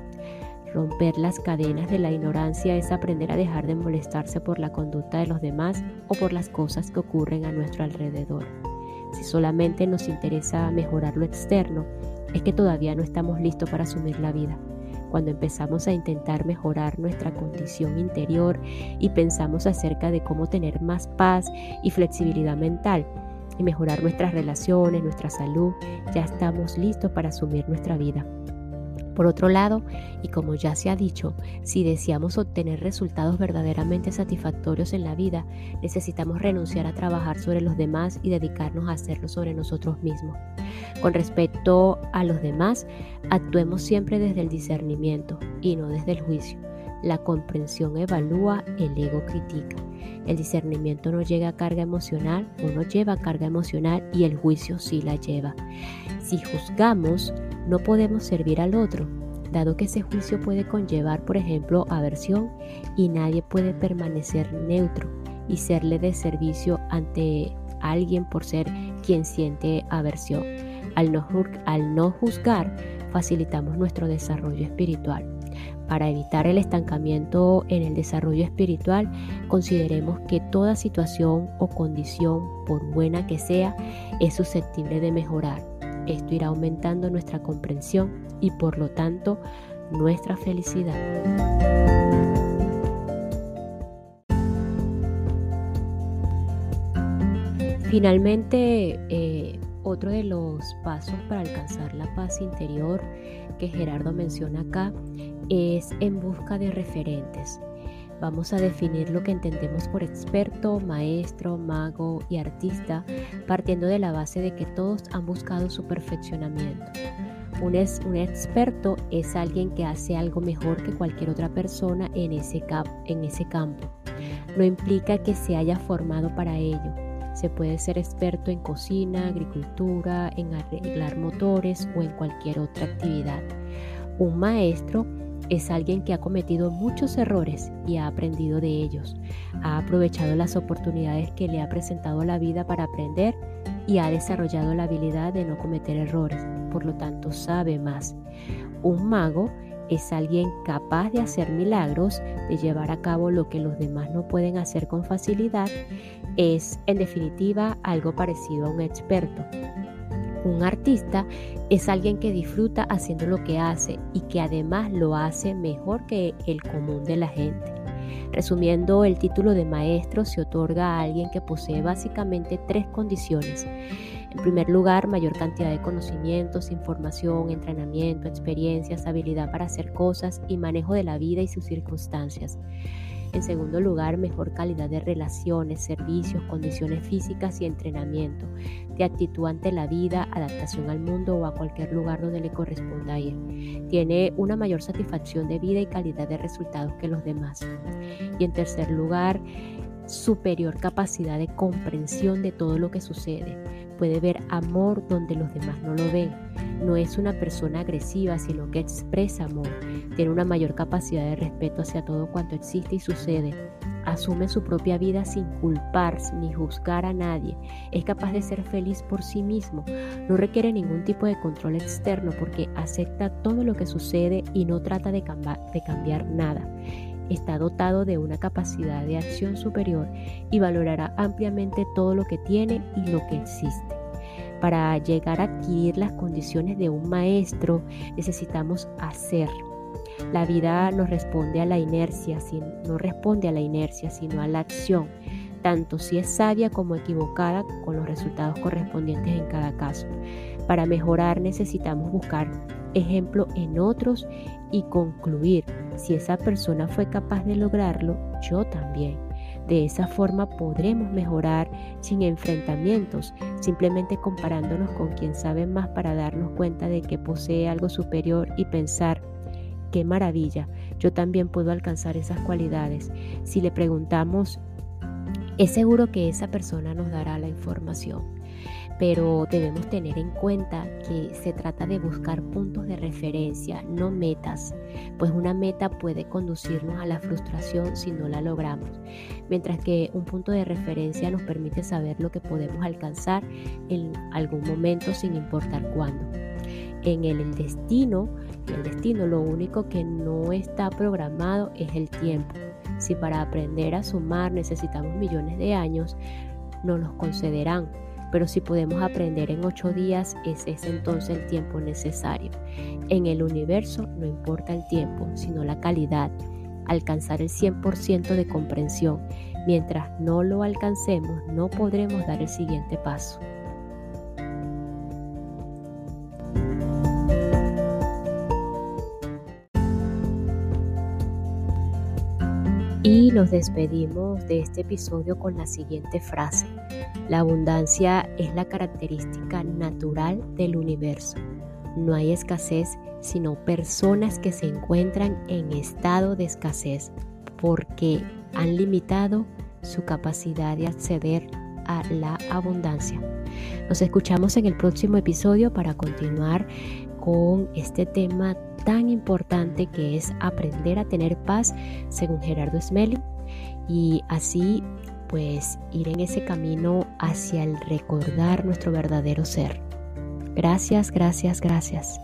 Romper 0.72 1.18
las 1.18 1.38
cadenas 1.40 1.90
de 1.90 1.98
la 1.98 2.10
ignorancia 2.10 2.76
es 2.76 2.92
aprender 2.92 3.30
a 3.30 3.36
dejar 3.36 3.66
de 3.66 3.74
molestarse 3.74 4.40
por 4.40 4.58
la 4.58 4.72
conducta 4.72 5.18
de 5.18 5.26
los 5.26 5.40
demás 5.40 5.82
o 6.08 6.14
por 6.14 6.32
las 6.32 6.48
cosas 6.48 6.90
que 6.90 7.00
ocurren 7.00 7.44
a 7.44 7.52
nuestro 7.52 7.84
alrededor. 7.84 8.44
Si 9.12 9.24
solamente 9.24 9.86
nos 9.86 10.08
interesa 10.08 10.70
mejorar 10.70 11.16
lo 11.16 11.24
externo, 11.24 11.84
es 12.34 12.42
que 12.42 12.52
todavía 12.52 12.94
no 12.94 13.02
estamos 13.02 13.40
listos 13.40 13.70
para 13.70 13.84
asumir 13.84 14.18
la 14.20 14.32
vida 14.32 14.58
cuando 15.10 15.30
empezamos 15.30 15.86
a 15.88 15.92
intentar 15.92 16.44
mejorar 16.44 16.98
nuestra 16.98 17.32
condición 17.32 17.98
interior 17.98 18.60
y 18.98 19.08
pensamos 19.10 19.66
acerca 19.66 20.10
de 20.10 20.22
cómo 20.22 20.46
tener 20.46 20.80
más 20.80 21.08
paz 21.08 21.46
y 21.82 21.90
flexibilidad 21.90 22.56
mental 22.56 23.06
y 23.58 23.62
mejorar 23.62 24.02
nuestras 24.02 24.32
relaciones, 24.32 25.02
nuestra 25.02 25.30
salud, 25.30 25.72
ya 26.14 26.22
estamos 26.22 26.78
listos 26.78 27.10
para 27.10 27.30
asumir 27.30 27.68
nuestra 27.68 27.96
vida. 27.96 28.24
Por 29.18 29.26
otro 29.26 29.48
lado, 29.48 29.82
y 30.22 30.28
como 30.28 30.54
ya 30.54 30.76
se 30.76 30.90
ha 30.90 30.94
dicho, 30.94 31.34
si 31.64 31.82
deseamos 31.82 32.38
obtener 32.38 32.78
resultados 32.78 33.36
verdaderamente 33.36 34.12
satisfactorios 34.12 34.92
en 34.92 35.02
la 35.02 35.16
vida, 35.16 35.44
necesitamos 35.82 36.40
renunciar 36.40 36.86
a 36.86 36.94
trabajar 36.94 37.40
sobre 37.40 37.60
los 37.60 37.76
demás 37.76 38.20
y 38.22 38.30
dedicarnos 38.30 38.88
a 38.88 38.92
hacerlo 38.92 39.26
sobre 39.26 39.54
nosotros 39.54 40.00
mismos. 40.04 40.36
Con 41.02 41.14
respecto 41.14 41.98
a 42.12 42.22
los 42.22 42.40
demás, 42.42 42.86
actuemos 43.28 43.82
siempre 43.82 44.20
desde 44.20 44.42
el 44.42 44.48
discernimiento 44.48 45.40
y 45.62 45.74
no 45.74 45.88
desde 45.88 46.12
el 46.12 46.20
juicio. 46.20 46.56
La 47.02 47.18
comprensión 47.18 47.96
evalúa, 47.96 48.64
el 48.78 48.96
ego 48.98 49.24
critica. 49.26 49.76
El 50.26 50.36
discernimiento 50.36 51.10
no 51.12 51.22
llega 51.22 51.48
a 51.48 51.56
carga 51.56 51.82
emocional 51.82 52.48
o 52.62 52.68
no 52.68 52.82
lleva 52.82 53.16
carga 53.16 53.46
emocional 53.46 54.08
y 54.12 54.24
el 54.24 54.36
juicio 54.36 54.78
sí 54.78 55.00
la 55.02 55.16
lleva. 55.16 55.54
Si 56.20 56.38
juzgamos, 56.38 57.32
no 57.66 57.78
podemos 57.78 58.24
servir 58.24 58.60
al 58.60 58.74
otro, 58.74 59.06
dado 59.52 59.76
que 59.76 59.84
ese 59.84 60.02
juicio 60.02 60.40
puede 60.40 60.66
conllevar, 60.66 61.24
por 61.24 61.36
ejemplo, 61.36 61.86
aversión 61.88 62.50
y 62.96 63.08
nadie 63.08 63.42
puede 63.42 63.72
permanecer 63.74 64.52
neutro 64.52 65.08
y 65.48 65.56
serle 65.56 65.98
de 65.98 66.12
servicio 66.12 66.78
ante 66.90 67.54
alguien 67.80 68.28
por 68.28 68.44
ser 68.44 68.66
quien 69.04 69.24
siente 69.24 69.84
aversión. 69.90 70.44
Al 70.94 71.12
no, 71.12 71.26
al 71.64 71.94
no 71.94 72.10
juzgar, 72.10 72.76
facilitamos 73.12 73.76
nuestro 73.78 74.08
desarrollo 74.08 74.64
espiritual. 74.64 75.37
Para 75.88 76.08
evitar 76.08 76.46
el 76.46 76.58
estancamiento 76.58 77.64
en 77.68 77.82
el 77.82 77.94
desarrollo 77.94 78.44
espiritual, 78.44 79.10
consideremos 79.48 80.20
que 80.28 80.40
toda 80.40 80.76
situación 80.76 81.48
o 81.58 81.68
condición, 81.68 82.42
por 82.66 82.84
buena 82.92 83.26
que 83.26 83.38
sea, 83.38 83.74
es 84.20 84.34
susceptible 84.34 85.00
de 85.00 85.10
mejorar 85.12 85.78
esto 86.08 86.34
irá 86.34 86.46
aumentando 86.46 87.10
nuestra 87.10 87.42
comprensión 87.42 88.26
y 88.40 88.50
por 88.50 88.78
lo 88.78 88.90
tanto 88.90 89.38
nuestra 89.90 90.36
felicidad. 90.36 90.94
Finalmente, 97.90 98.98
eh, 99.08 99.58
otro 99.82 100.10
de 100.10 100.24
los 100.24 100.62
pasos 100.84 101.14
para 101.28 101.40
alcanzar 101.40 101.94
la 101.94 102.14
paz 102.14 102.40
interior 102.40 103.02
que 103.58 103.68
Gerardo 103.68 104.12
menciona 104.12 104.60
acá 104.60 104.92
es 105.48 105.90
en 106.00 106.20
busca 106.20 106.58
de 106.58 106.70
referentes. 106.70 107.60
Vamos 108.20 108.52
a 108.52 108.56
definir 108.56 109.10
lo 109.10 109.22
que 109.22 109.30
entendemos 109.30 109.86
por 109.88 110.02
experto, 110.02 110.80
maestro, 110.80 111.56
mago 111.56 112.20
y 112.28 112.38
artista, 112.38 113.04
partiendo 113.46 113.86
de 113.86 114.00
la 114.00 114.10
base 114.10 114.40
de 114.40 114.54
que 114.56 114.66
todos 114.66 115.04
han 115.12 115.24
buscado 115.24 115.70
su 115.70 115.84
perfeccionamiento. 115.84 116.84
Un, 117.62 117.74
experto 117.74 118.96
es 119.10 119.34
alguien 119.34 119.70
que 119.70 119.84
hace 119.84 120.16
algo 120.16 120.40
mejor 120.40 120.82
que 120.82 120.92
cualquier 120.92 121.30
otra 121.30 121.48
persona 121.48 122.08
en 122.14 122.32
ese, 122.32 122.64
en 123.06 123.24
ese 123.24 123.44
campo. 123.48 123.88
No 124.56 124.64
implica 124.64 125.18
que 125.18 125.34
se 125.34 125.56
haya 125.56 125.76
formado 125.76 126.34
para 126.34 126.56
ello. 126.56 126.94
Se 127.34 127.50
puede 127.50 127.78
ser 127.78 127.98
experto 127.98 128.50
en 128.50 128.60
cocina, 128.60 129.28
agricultura, 129.28 130.30
en 130.36 130.54
arreglar 130.54 131.16
motores 131.16 131.88
o 131.96 132.02
en 132.02 132.10
cualquier 132.12 132.58
otra 132.58 132.86
actividad. 132.86 133.42
Un 134.18 134.38
maestro 134.38 135.06
es 135.50 135.70
alguien 135.70 136.02
que 136.02 136.12
ha 136.12 136.18
cometido 136.18 136.70
muchos 136.70 137.16
errores 137.16 137.72
y 137.86 137.96
ha 137.96 138.06
aprendido 138.06 138.60
de 138.60 138.68
ellos. 138.68 139.16
Ha 139.62 139.78
aprovechado 139.78 140.36
las 140.36 140.56
oportunidades 140.56 141.30
que 141.32 141.48
le 141.48 141.60
ha 141.60 141.68
presentado 141.68 142.24
la 142.24 142.38
vida 142.38 142.66
para 142.66 142.84
aprender 142.84 143.34
y 143.86 143.98
ha 143.98 144.10
desarrollado 144.10 144.74
la 144.74 144.84
habilidad 144.84 145.32
de 145.32 145.44
no 145.44 145.58
cometer 145.58 145.96
errores. 145.96 146.46
Por 146.70 146.84
lo 146.84 146.94
tanto, 146.94 147.32
sabe 147.32 147.78
más. 147.78 148.14
Un 148.82 149.08
mago 149.08 149.50
es 149.88 150.12
alguien 150.12 150.50
capaz 150.66 151.10
de 151.10 151.20
hacer 151.20 151.50
milagros, 151.50 152.20
de 152.48 152.56
llevar 152.58 152.90
a 152.90 153.00
cabo 153.00 153.30
lo 153.30 153.48
que 153.48 153.60
los 153.60 153.78
demás 153.78 154.10
no 154.10 154.28
pueden 154.28 154.58
hacer 154.58 154.86
con 154.86 155.04
facilidad. 155.04 155.68
Es, 156.36 156.78
en 156.86 156.98
definitiva, 156.98 157.78
algo 157.82 158.14
parecido 158.14 158.66
a 158.66 158.70
un 158.70 158.80
experto. 158.82 159.42
Un 160.48 160.62
artista 160.62 161.26
es 161.68 161.88
alguien 161.88 162.18
que 162.18 162.32
disfruta 162.32 162.84
haciendo 162.84 163.26
lo 163.26 163.44
que 163.44 163.58
hace 163.58 163.98
y 164.14 164.20
que 164.22 164.40
además 164.40 164.90
lo 164.90 165.14
hace 165.14 165.54
mejor 165.54 166.06
que 166.06 166.34
el 166.46 166.62
común 166.62 167.04
de 167.04 167.16
la 167.16 167.28
gente. 167.28 167.72
Resumiendo, 168.32 169.04
el 169.04 169.18
título 169.18 169.52
de 169.52 169.64
maestro 169.64 170.24
se 170.24 170.40
otorga 170.40 170.96
a 170.96 171.00
alguien 171.02 171.30
que 171.30 171.40
posee 171.40 171.82
básicamente 171.82 172.58
tres 172.66 172.86
condiciones. 172.88 173.66
En 173.66 174.42
primer 174.42 174.68
lugar, 174.68 175.06
mayor 175.06 175.32
cantidad 175.36 175.70
de 175.70 175.80
conocimientos, 175.80 176.70
información, 176.70 177.50
entrenamiento, 177.50 178.28
experiencias, 178.28 179.06
habilidad 179.06 179.50
para 179.50 179.66
hacer 179.66 179.92
cosas 179.92 180.42
y 180.48 180.56
manejo 180.56 180.94
de 180.94 181.04
la 181.04 181.18
vida 181.18 181.42
y 181.42 181.48
sus 181.48 181.64
circunstancias. 181.64 182.58
En 183.32 183.42
segundo 183.42 183.80
lugar, 183.80 184.16
mejor 184.16 184.52
calidad 184.54 184.88
de 184.88 185.00
relaciones, 185.00 185.84
servicios, 185.84 186.42
condiciones 186.44 187.06
físicas 187.06 187.60
y 187.60 187.66
entrenamiento, 187.66 188.46
de 188.96 189.04
actitud 189.04 189.46
ante 189.46 189.70
la 189.70 189.86
vida, 189.86 190.28
adaptación 190.32 190.88
al 190.90 191.00
mundo 191.00 191.36
o 191.36 191.46
a 191.46 191.54
cualquier 191.54 191.92
lugar 191.92 192.20
donde 192.20 192.40
le 192.40 192.50
corresponda 192.50 193.18
ir. 193.18 193.36
Tiene 193.88 194.32
una 194.36 194.56
mayor 194.56 194.82
satisfacción 194.82 195.48
de 195.48 195.58
vida 195.58 195.80
y 195.80 195.86
calidad 195.86 196.28
de 196.28 196.38
resultados 196.38 196.94
que 196.94 197.08
los 197.08 197.24
demás. 197.24 197.60
Y 198.38 198.44
en 198.44 198.52
tercer 198.52 198.90
lugar, 198.90 199.40
superior 200.06 200.78
capacidad 200.78 201.38
de 201.38 201.48
comprensión 201.48 202.42
de 202.42 202.52
todo 202.52 202.78
lo 202.78 202.90
que 202.90 203.00
sucede. 203.00 203.87
Puede 203.98 204.20
ver 204.20 204.40
amor 204.48 205.06
donde 205.08 205.34
los 205.34 205.52
demás 205.52 205.76
no 205.82 205.94
lo 205.94 206.12
ven. 206.12 206.32
No 206.84 206.96
es 206.96 207.18
una 207.18 207.32
persona 207.32 207.80
agresiva, 207.80 208.38
sino 208.38 208.70
que 208.70 208.78
expresa 208.78 209.44
amor. 209.44 209.68
Tiene 210.14 210.30
una 210.30 210.44
mayor 210.44 210.74
capacidad 210.74 211.24
de 211.24 211.36
respeto 211.36 211.82
hacia 211.82 212.04
todo 212.04 212.30
cuanto 212.30 212.54
existe 212.54 212.94
y 212.94 213.00
sucede. 213.00 213.52
Asume 214.04 214.48
su 214.48 214.62
propia 214.62 214.96
vida 214.96 215.24
sin 215.24 215.44
culpar 215.60 216.16
ni 216.40 216.52
juzgar 216.52 217.04
a 217.04 217.12
nadie. 217.12 217.56
Es 217.92 218.04
capaz 218.04 218.32
de 218.32 218.40
ser 218.40 218.62
feliz 218.62 219.02
por 219.02 219.22
sí 219.22 219.42
mismo. 219.42 219.84
No 220.28 220.36
requiere 220.36 220.72
ningún 220.72 221.04
tipo 221.04 221.26
de 221.26 221.38
control 221.40 221.74
externo 221.74 222.30
porque 222.38 222.68
acepta 222.76 223.30
todo 223.42 223.64
lo 223.64 223.74
que 223.74 223.84
sucede 223.84 224.44
y 224.54 224.64
no 224.64 224.80
trata 224.80 225.10
de, 225.12 225.22
de 225.72 225.82
cambiar 225.84 226.24
nada 226.24 226.66
está 227.30 227.58
dotado 227.58 228.04
de 228.04 228.18
una 228.18 228.38
capacidad 228.38 229.04
de 229.04 229.18
acción 229.18 229.56
superior 229.56 230.08
y 230.50 230.58
valorará 230.58 231.14
ampliamente 231.16 231.86
todo 231.94 232.14
lo 232.14 232.24
que 232.24 232.38
tiene 232.38 232.82
y 232.96 233.10
lo 233.10 233.24
que 233.28 233.36
existe. 233.36 233.94
Para 234.60 234.98
llegar 234.98 235.40
a 235.40 235.44
adquirir 235.44 235.98
las 235.98 236.12
condiciones 236.12 236.78
de 236.78 236.88
un 236.88 237.08
maestro 237.08 237.82
necesitamos 238.16 238.88
hacer. 238.98 239.48
La 240.32 240.44
vida 240.44 240.90
no 240.90 241.06
responde 241.06 241.60
a 241.60 241.66
la 241.66 241.78
inercia, 241.78 242.40
sino 242.40 244.42
a 244.42 244.48
la 244.48 244.60
acción, 244.60 245.08
tanto 245.62 245.98
si 245.98 246.18
es 246.18 246.28
sabia 246.28 246.70
como 246.70 246.96
equivocada 246.96 247.64
con 247.84 247.96
los 247.96 248.06
resultados 248.06 248.58
correspondientes 248.58 249.38
en 249.38 249.46
cada 249.46 249.76
caso. 249.76 250.06
Para 250.66 250.86
mejorar 250.86 251.40
necesitamos 251.40 252.10
buscar 252.10 252.50
ejemplo 252.94 253.46
en 253.54 253.78
otros 253.78 254.26
y 254.70 254.82
concluir, 254.84 255.64
si 255.96 256.14
esa 256.14 256.36
persona 256.36 256.88
fue 256.88 257.08
capaz 257.08 257.44
de 257.44 257.56
lograrlo, 257.56 258.16
yo 258.48 258.64
también. 258.64 259.18
De 259.66 259.84
esa 259.84 260.06
forma 260.06 260.48
podremos 260.48 261.10
mejorar 261.12 261.70
sin 262.00 262.22
enfrentamientos, 262.22 263.34
simplemente 263.60 264.16
comparándonos 264.16 264.90
con 264.92 265.08
quien 265.08 265.34
sabe 265.34 265.66
más 265.66 265.88
para 265.88 266.14
darnos 266.14 266.52
cuenta 266.52 266.88
de 266.88 267.02
que 267.02 267.18
posee 267.18 267.68
algo 267.68 267.88
superior 267.88 268.48
y 268.56 268.64
pensar, 268.66 269.22
qué 269.92 270.04
maravilla, 270.04 270.68
yo 270.98 271.12
también 271.12 271.48
puedo 271.48 271.70
alcanzar 271.70 272.16
esas 272.16 272.40
cualidades. 272.40 273.10
Si 273.44 273.60
le 273.60 273.70
preguntamos, 273.70 274.58
es 275.58 275.72
seguro 275.72 276.10
que 276.10 276.28
esa 276.28 276.48
persona 276.48 276.94
nos 276.94 277.10
dará 277.10 277.38
la 277.38 277.48
información 277.48 278.37
pero 278.98 279.46
debemos 279.50 279.88
tener 279.88 280.18
en 280.18 280.30
cuenta 280.30 280.84
que 281.06 281.32
se 281.34 281.52
trata 281.52 281.86
de 281.86 281.98
buscar 281.98 282.42
puntos 282.42 282.86
de 282.86 282.96
referencia, 282.96 283.82
no 283.82 284.10
metas, 284.10 284.74
pues 285.18 285.30
una 285.30 285.54
meta 285.54 285.88
puede 285.88 286.28
conducirnos 286.28 287.00
a 287.00 287.06
la 287.06 287.20
frustración 287.20 287.96
si 287.96 288.10
no 288.10 288.28
la 288.28 288.40
logramos, 288.40 288.90
mientras 289.48 289.78
que 289.78 290.10
un 290.14 290.24
punto 290.24 290.52
de 290.52 290.64
referencia 290.64 291.30
nos 291.30 291.42
permite 291.42 291.82
saber 291.82 292.16
lo 292.18 292.30
que 292.30 292.40
podemos 292.40 292.84
alcanzar 292.84 293.44
en 293.88 294.12
algún 294.32 294.62
momento 294.62 295.14
sin 295.14 295.36
importar 295.36 295.88
cuándo. 295.94 296.24
En 297.04 297.24
el 297.24 297.54
destino, 297.54 298.28
el 298.66 298.82
destino 298.82 299.26
lo 299.26 299.40
único 299.40 299.88
que 299.88 300.02
no 300.02 300.52
está 300.52 300.90
programado 300.90 301.70
es 301.76 301.94
el 301.94 302.10
tiempo. 302.10 302.54
Si 302.98 303.14
para 303.14 303.40
aprender 303.40 303.94
a 303.94 304.02
sumar 304.02 304.50
necesitamos 304.50 305.14
millones 305.16 305.56
de 305.58 305.74
años, 305.74 306.16
no 306.82 306.98
los 306.98 307.12
concederán 307.12 307.88
pero 308.30 308.46
si 308.46 308.60
podemos 308.60 309.02
aprender 309.02 309.50
en 309.50 309.64
ocho 309.64 309.92
días, 309.92 310.36
ese 310.44 310.72
es 310.72 310.84
entonces 310.84 311.38
el 311.38 311.46
tiempo 311.46 311.80
necesario. 311.80 312.50
En 313.08 313.26
el 313.26 313.42
universo 313.42 314.06
no 314.06 314.26
importa 314.26 314.74
el 314.74 314.86
tiempo, 314.88 315.28
sino 315.34 315.64
la 315.64 315.80
calidad. 315.80 316.30
Alcanzar 316.86 317.42
el 317.42 317.48
100% 317.48 318.34
de 318.34 318.46
comprensión. 318.46 319.20
Mientras 319.66 320.08
no 320.20 320.42
lo 320.42 320.62
alcancemos, 320.62 321.42
no 321.52 321.68
podremos 321.68 322.26
dar 322.26 322.40
el 322.40 322.48
siguiente 322.48 322.96
paso. 322.98 323.40
Y 333.10 333.30
nos 333.30 333.50
despedimos 333.50 334.46
de 334.48 334.60
este 334.60 334.82
episodio 334.82 335.38
con 335.38 335.56
la 335.56 335.66
siguiente 335.66 336.20
frase. 336.20 336.66
La 337.30 337.38
abundancia 337.38 338.28
es 338.36 338.54
la 338.54 338.66
característica 338.66 339.64
natural 339.64 340.44
del 340.56 340.76
universo. 340.76 341.38
No 341.96 342.14
hay 342.14 342.32
escasez, 342.32 342.98
sino 343.22 343.54
personas 343.64 344.38
que 344.38 344.52
se 344.52 344.66
encuentran 344.66 345.42
en 345.48 345.72
estado 345.72 346.36
de 346.36 346.44
escasez 346.44 347.10
porque 347.56 348.22
han 348.52 348.76
limitado 348.76 349.46
su 349.80 350.04
capacidad 350.04 350.76
de 350.76 350.88
acceder 350.88 351.46
a 351.86 352.02
la 352.10 352.36
abundancia. 352.50 353.18
Nos 353.88 354.02
escuchamos 354.02 354.58
en 354.58 354.66
el 354.66 354.76
próximo 354.76 355.16
episodio 355.16 355.72
para 355.72 355.94
continuar 355.94 356.68
con 357.20 357.70
este 357.74 358.04
tema 358.04 358.54
tan 358.88 359.10
importante 359.10 359.84
que 359.84 360.16
es 360.16 360.32
aprender 360.40 360.98
a 360.98 361.04
tener 361.04 361.36
paz 361.36 361.74
según 362.08 362.40
Gerardo 362.40 362.80
Smelling 362.80 363.22
y 363.86 364.22
así 364.30 364.82
pues 365.28 365.78
ir 365.92 366.08
en 366.08 366.20
ese 366.20 366.42
camino 366.46 367.06
hacia 367.18 367.64
el 367.64 367.78
recordar 367.80 368.64
nuestro 368.64 368.90
verdadero 368.90 369.44
ser. 369.44 369.78
Gracias, 370.54 371.10
gracias, 371.10 371.60
gracias. 371.60 372.18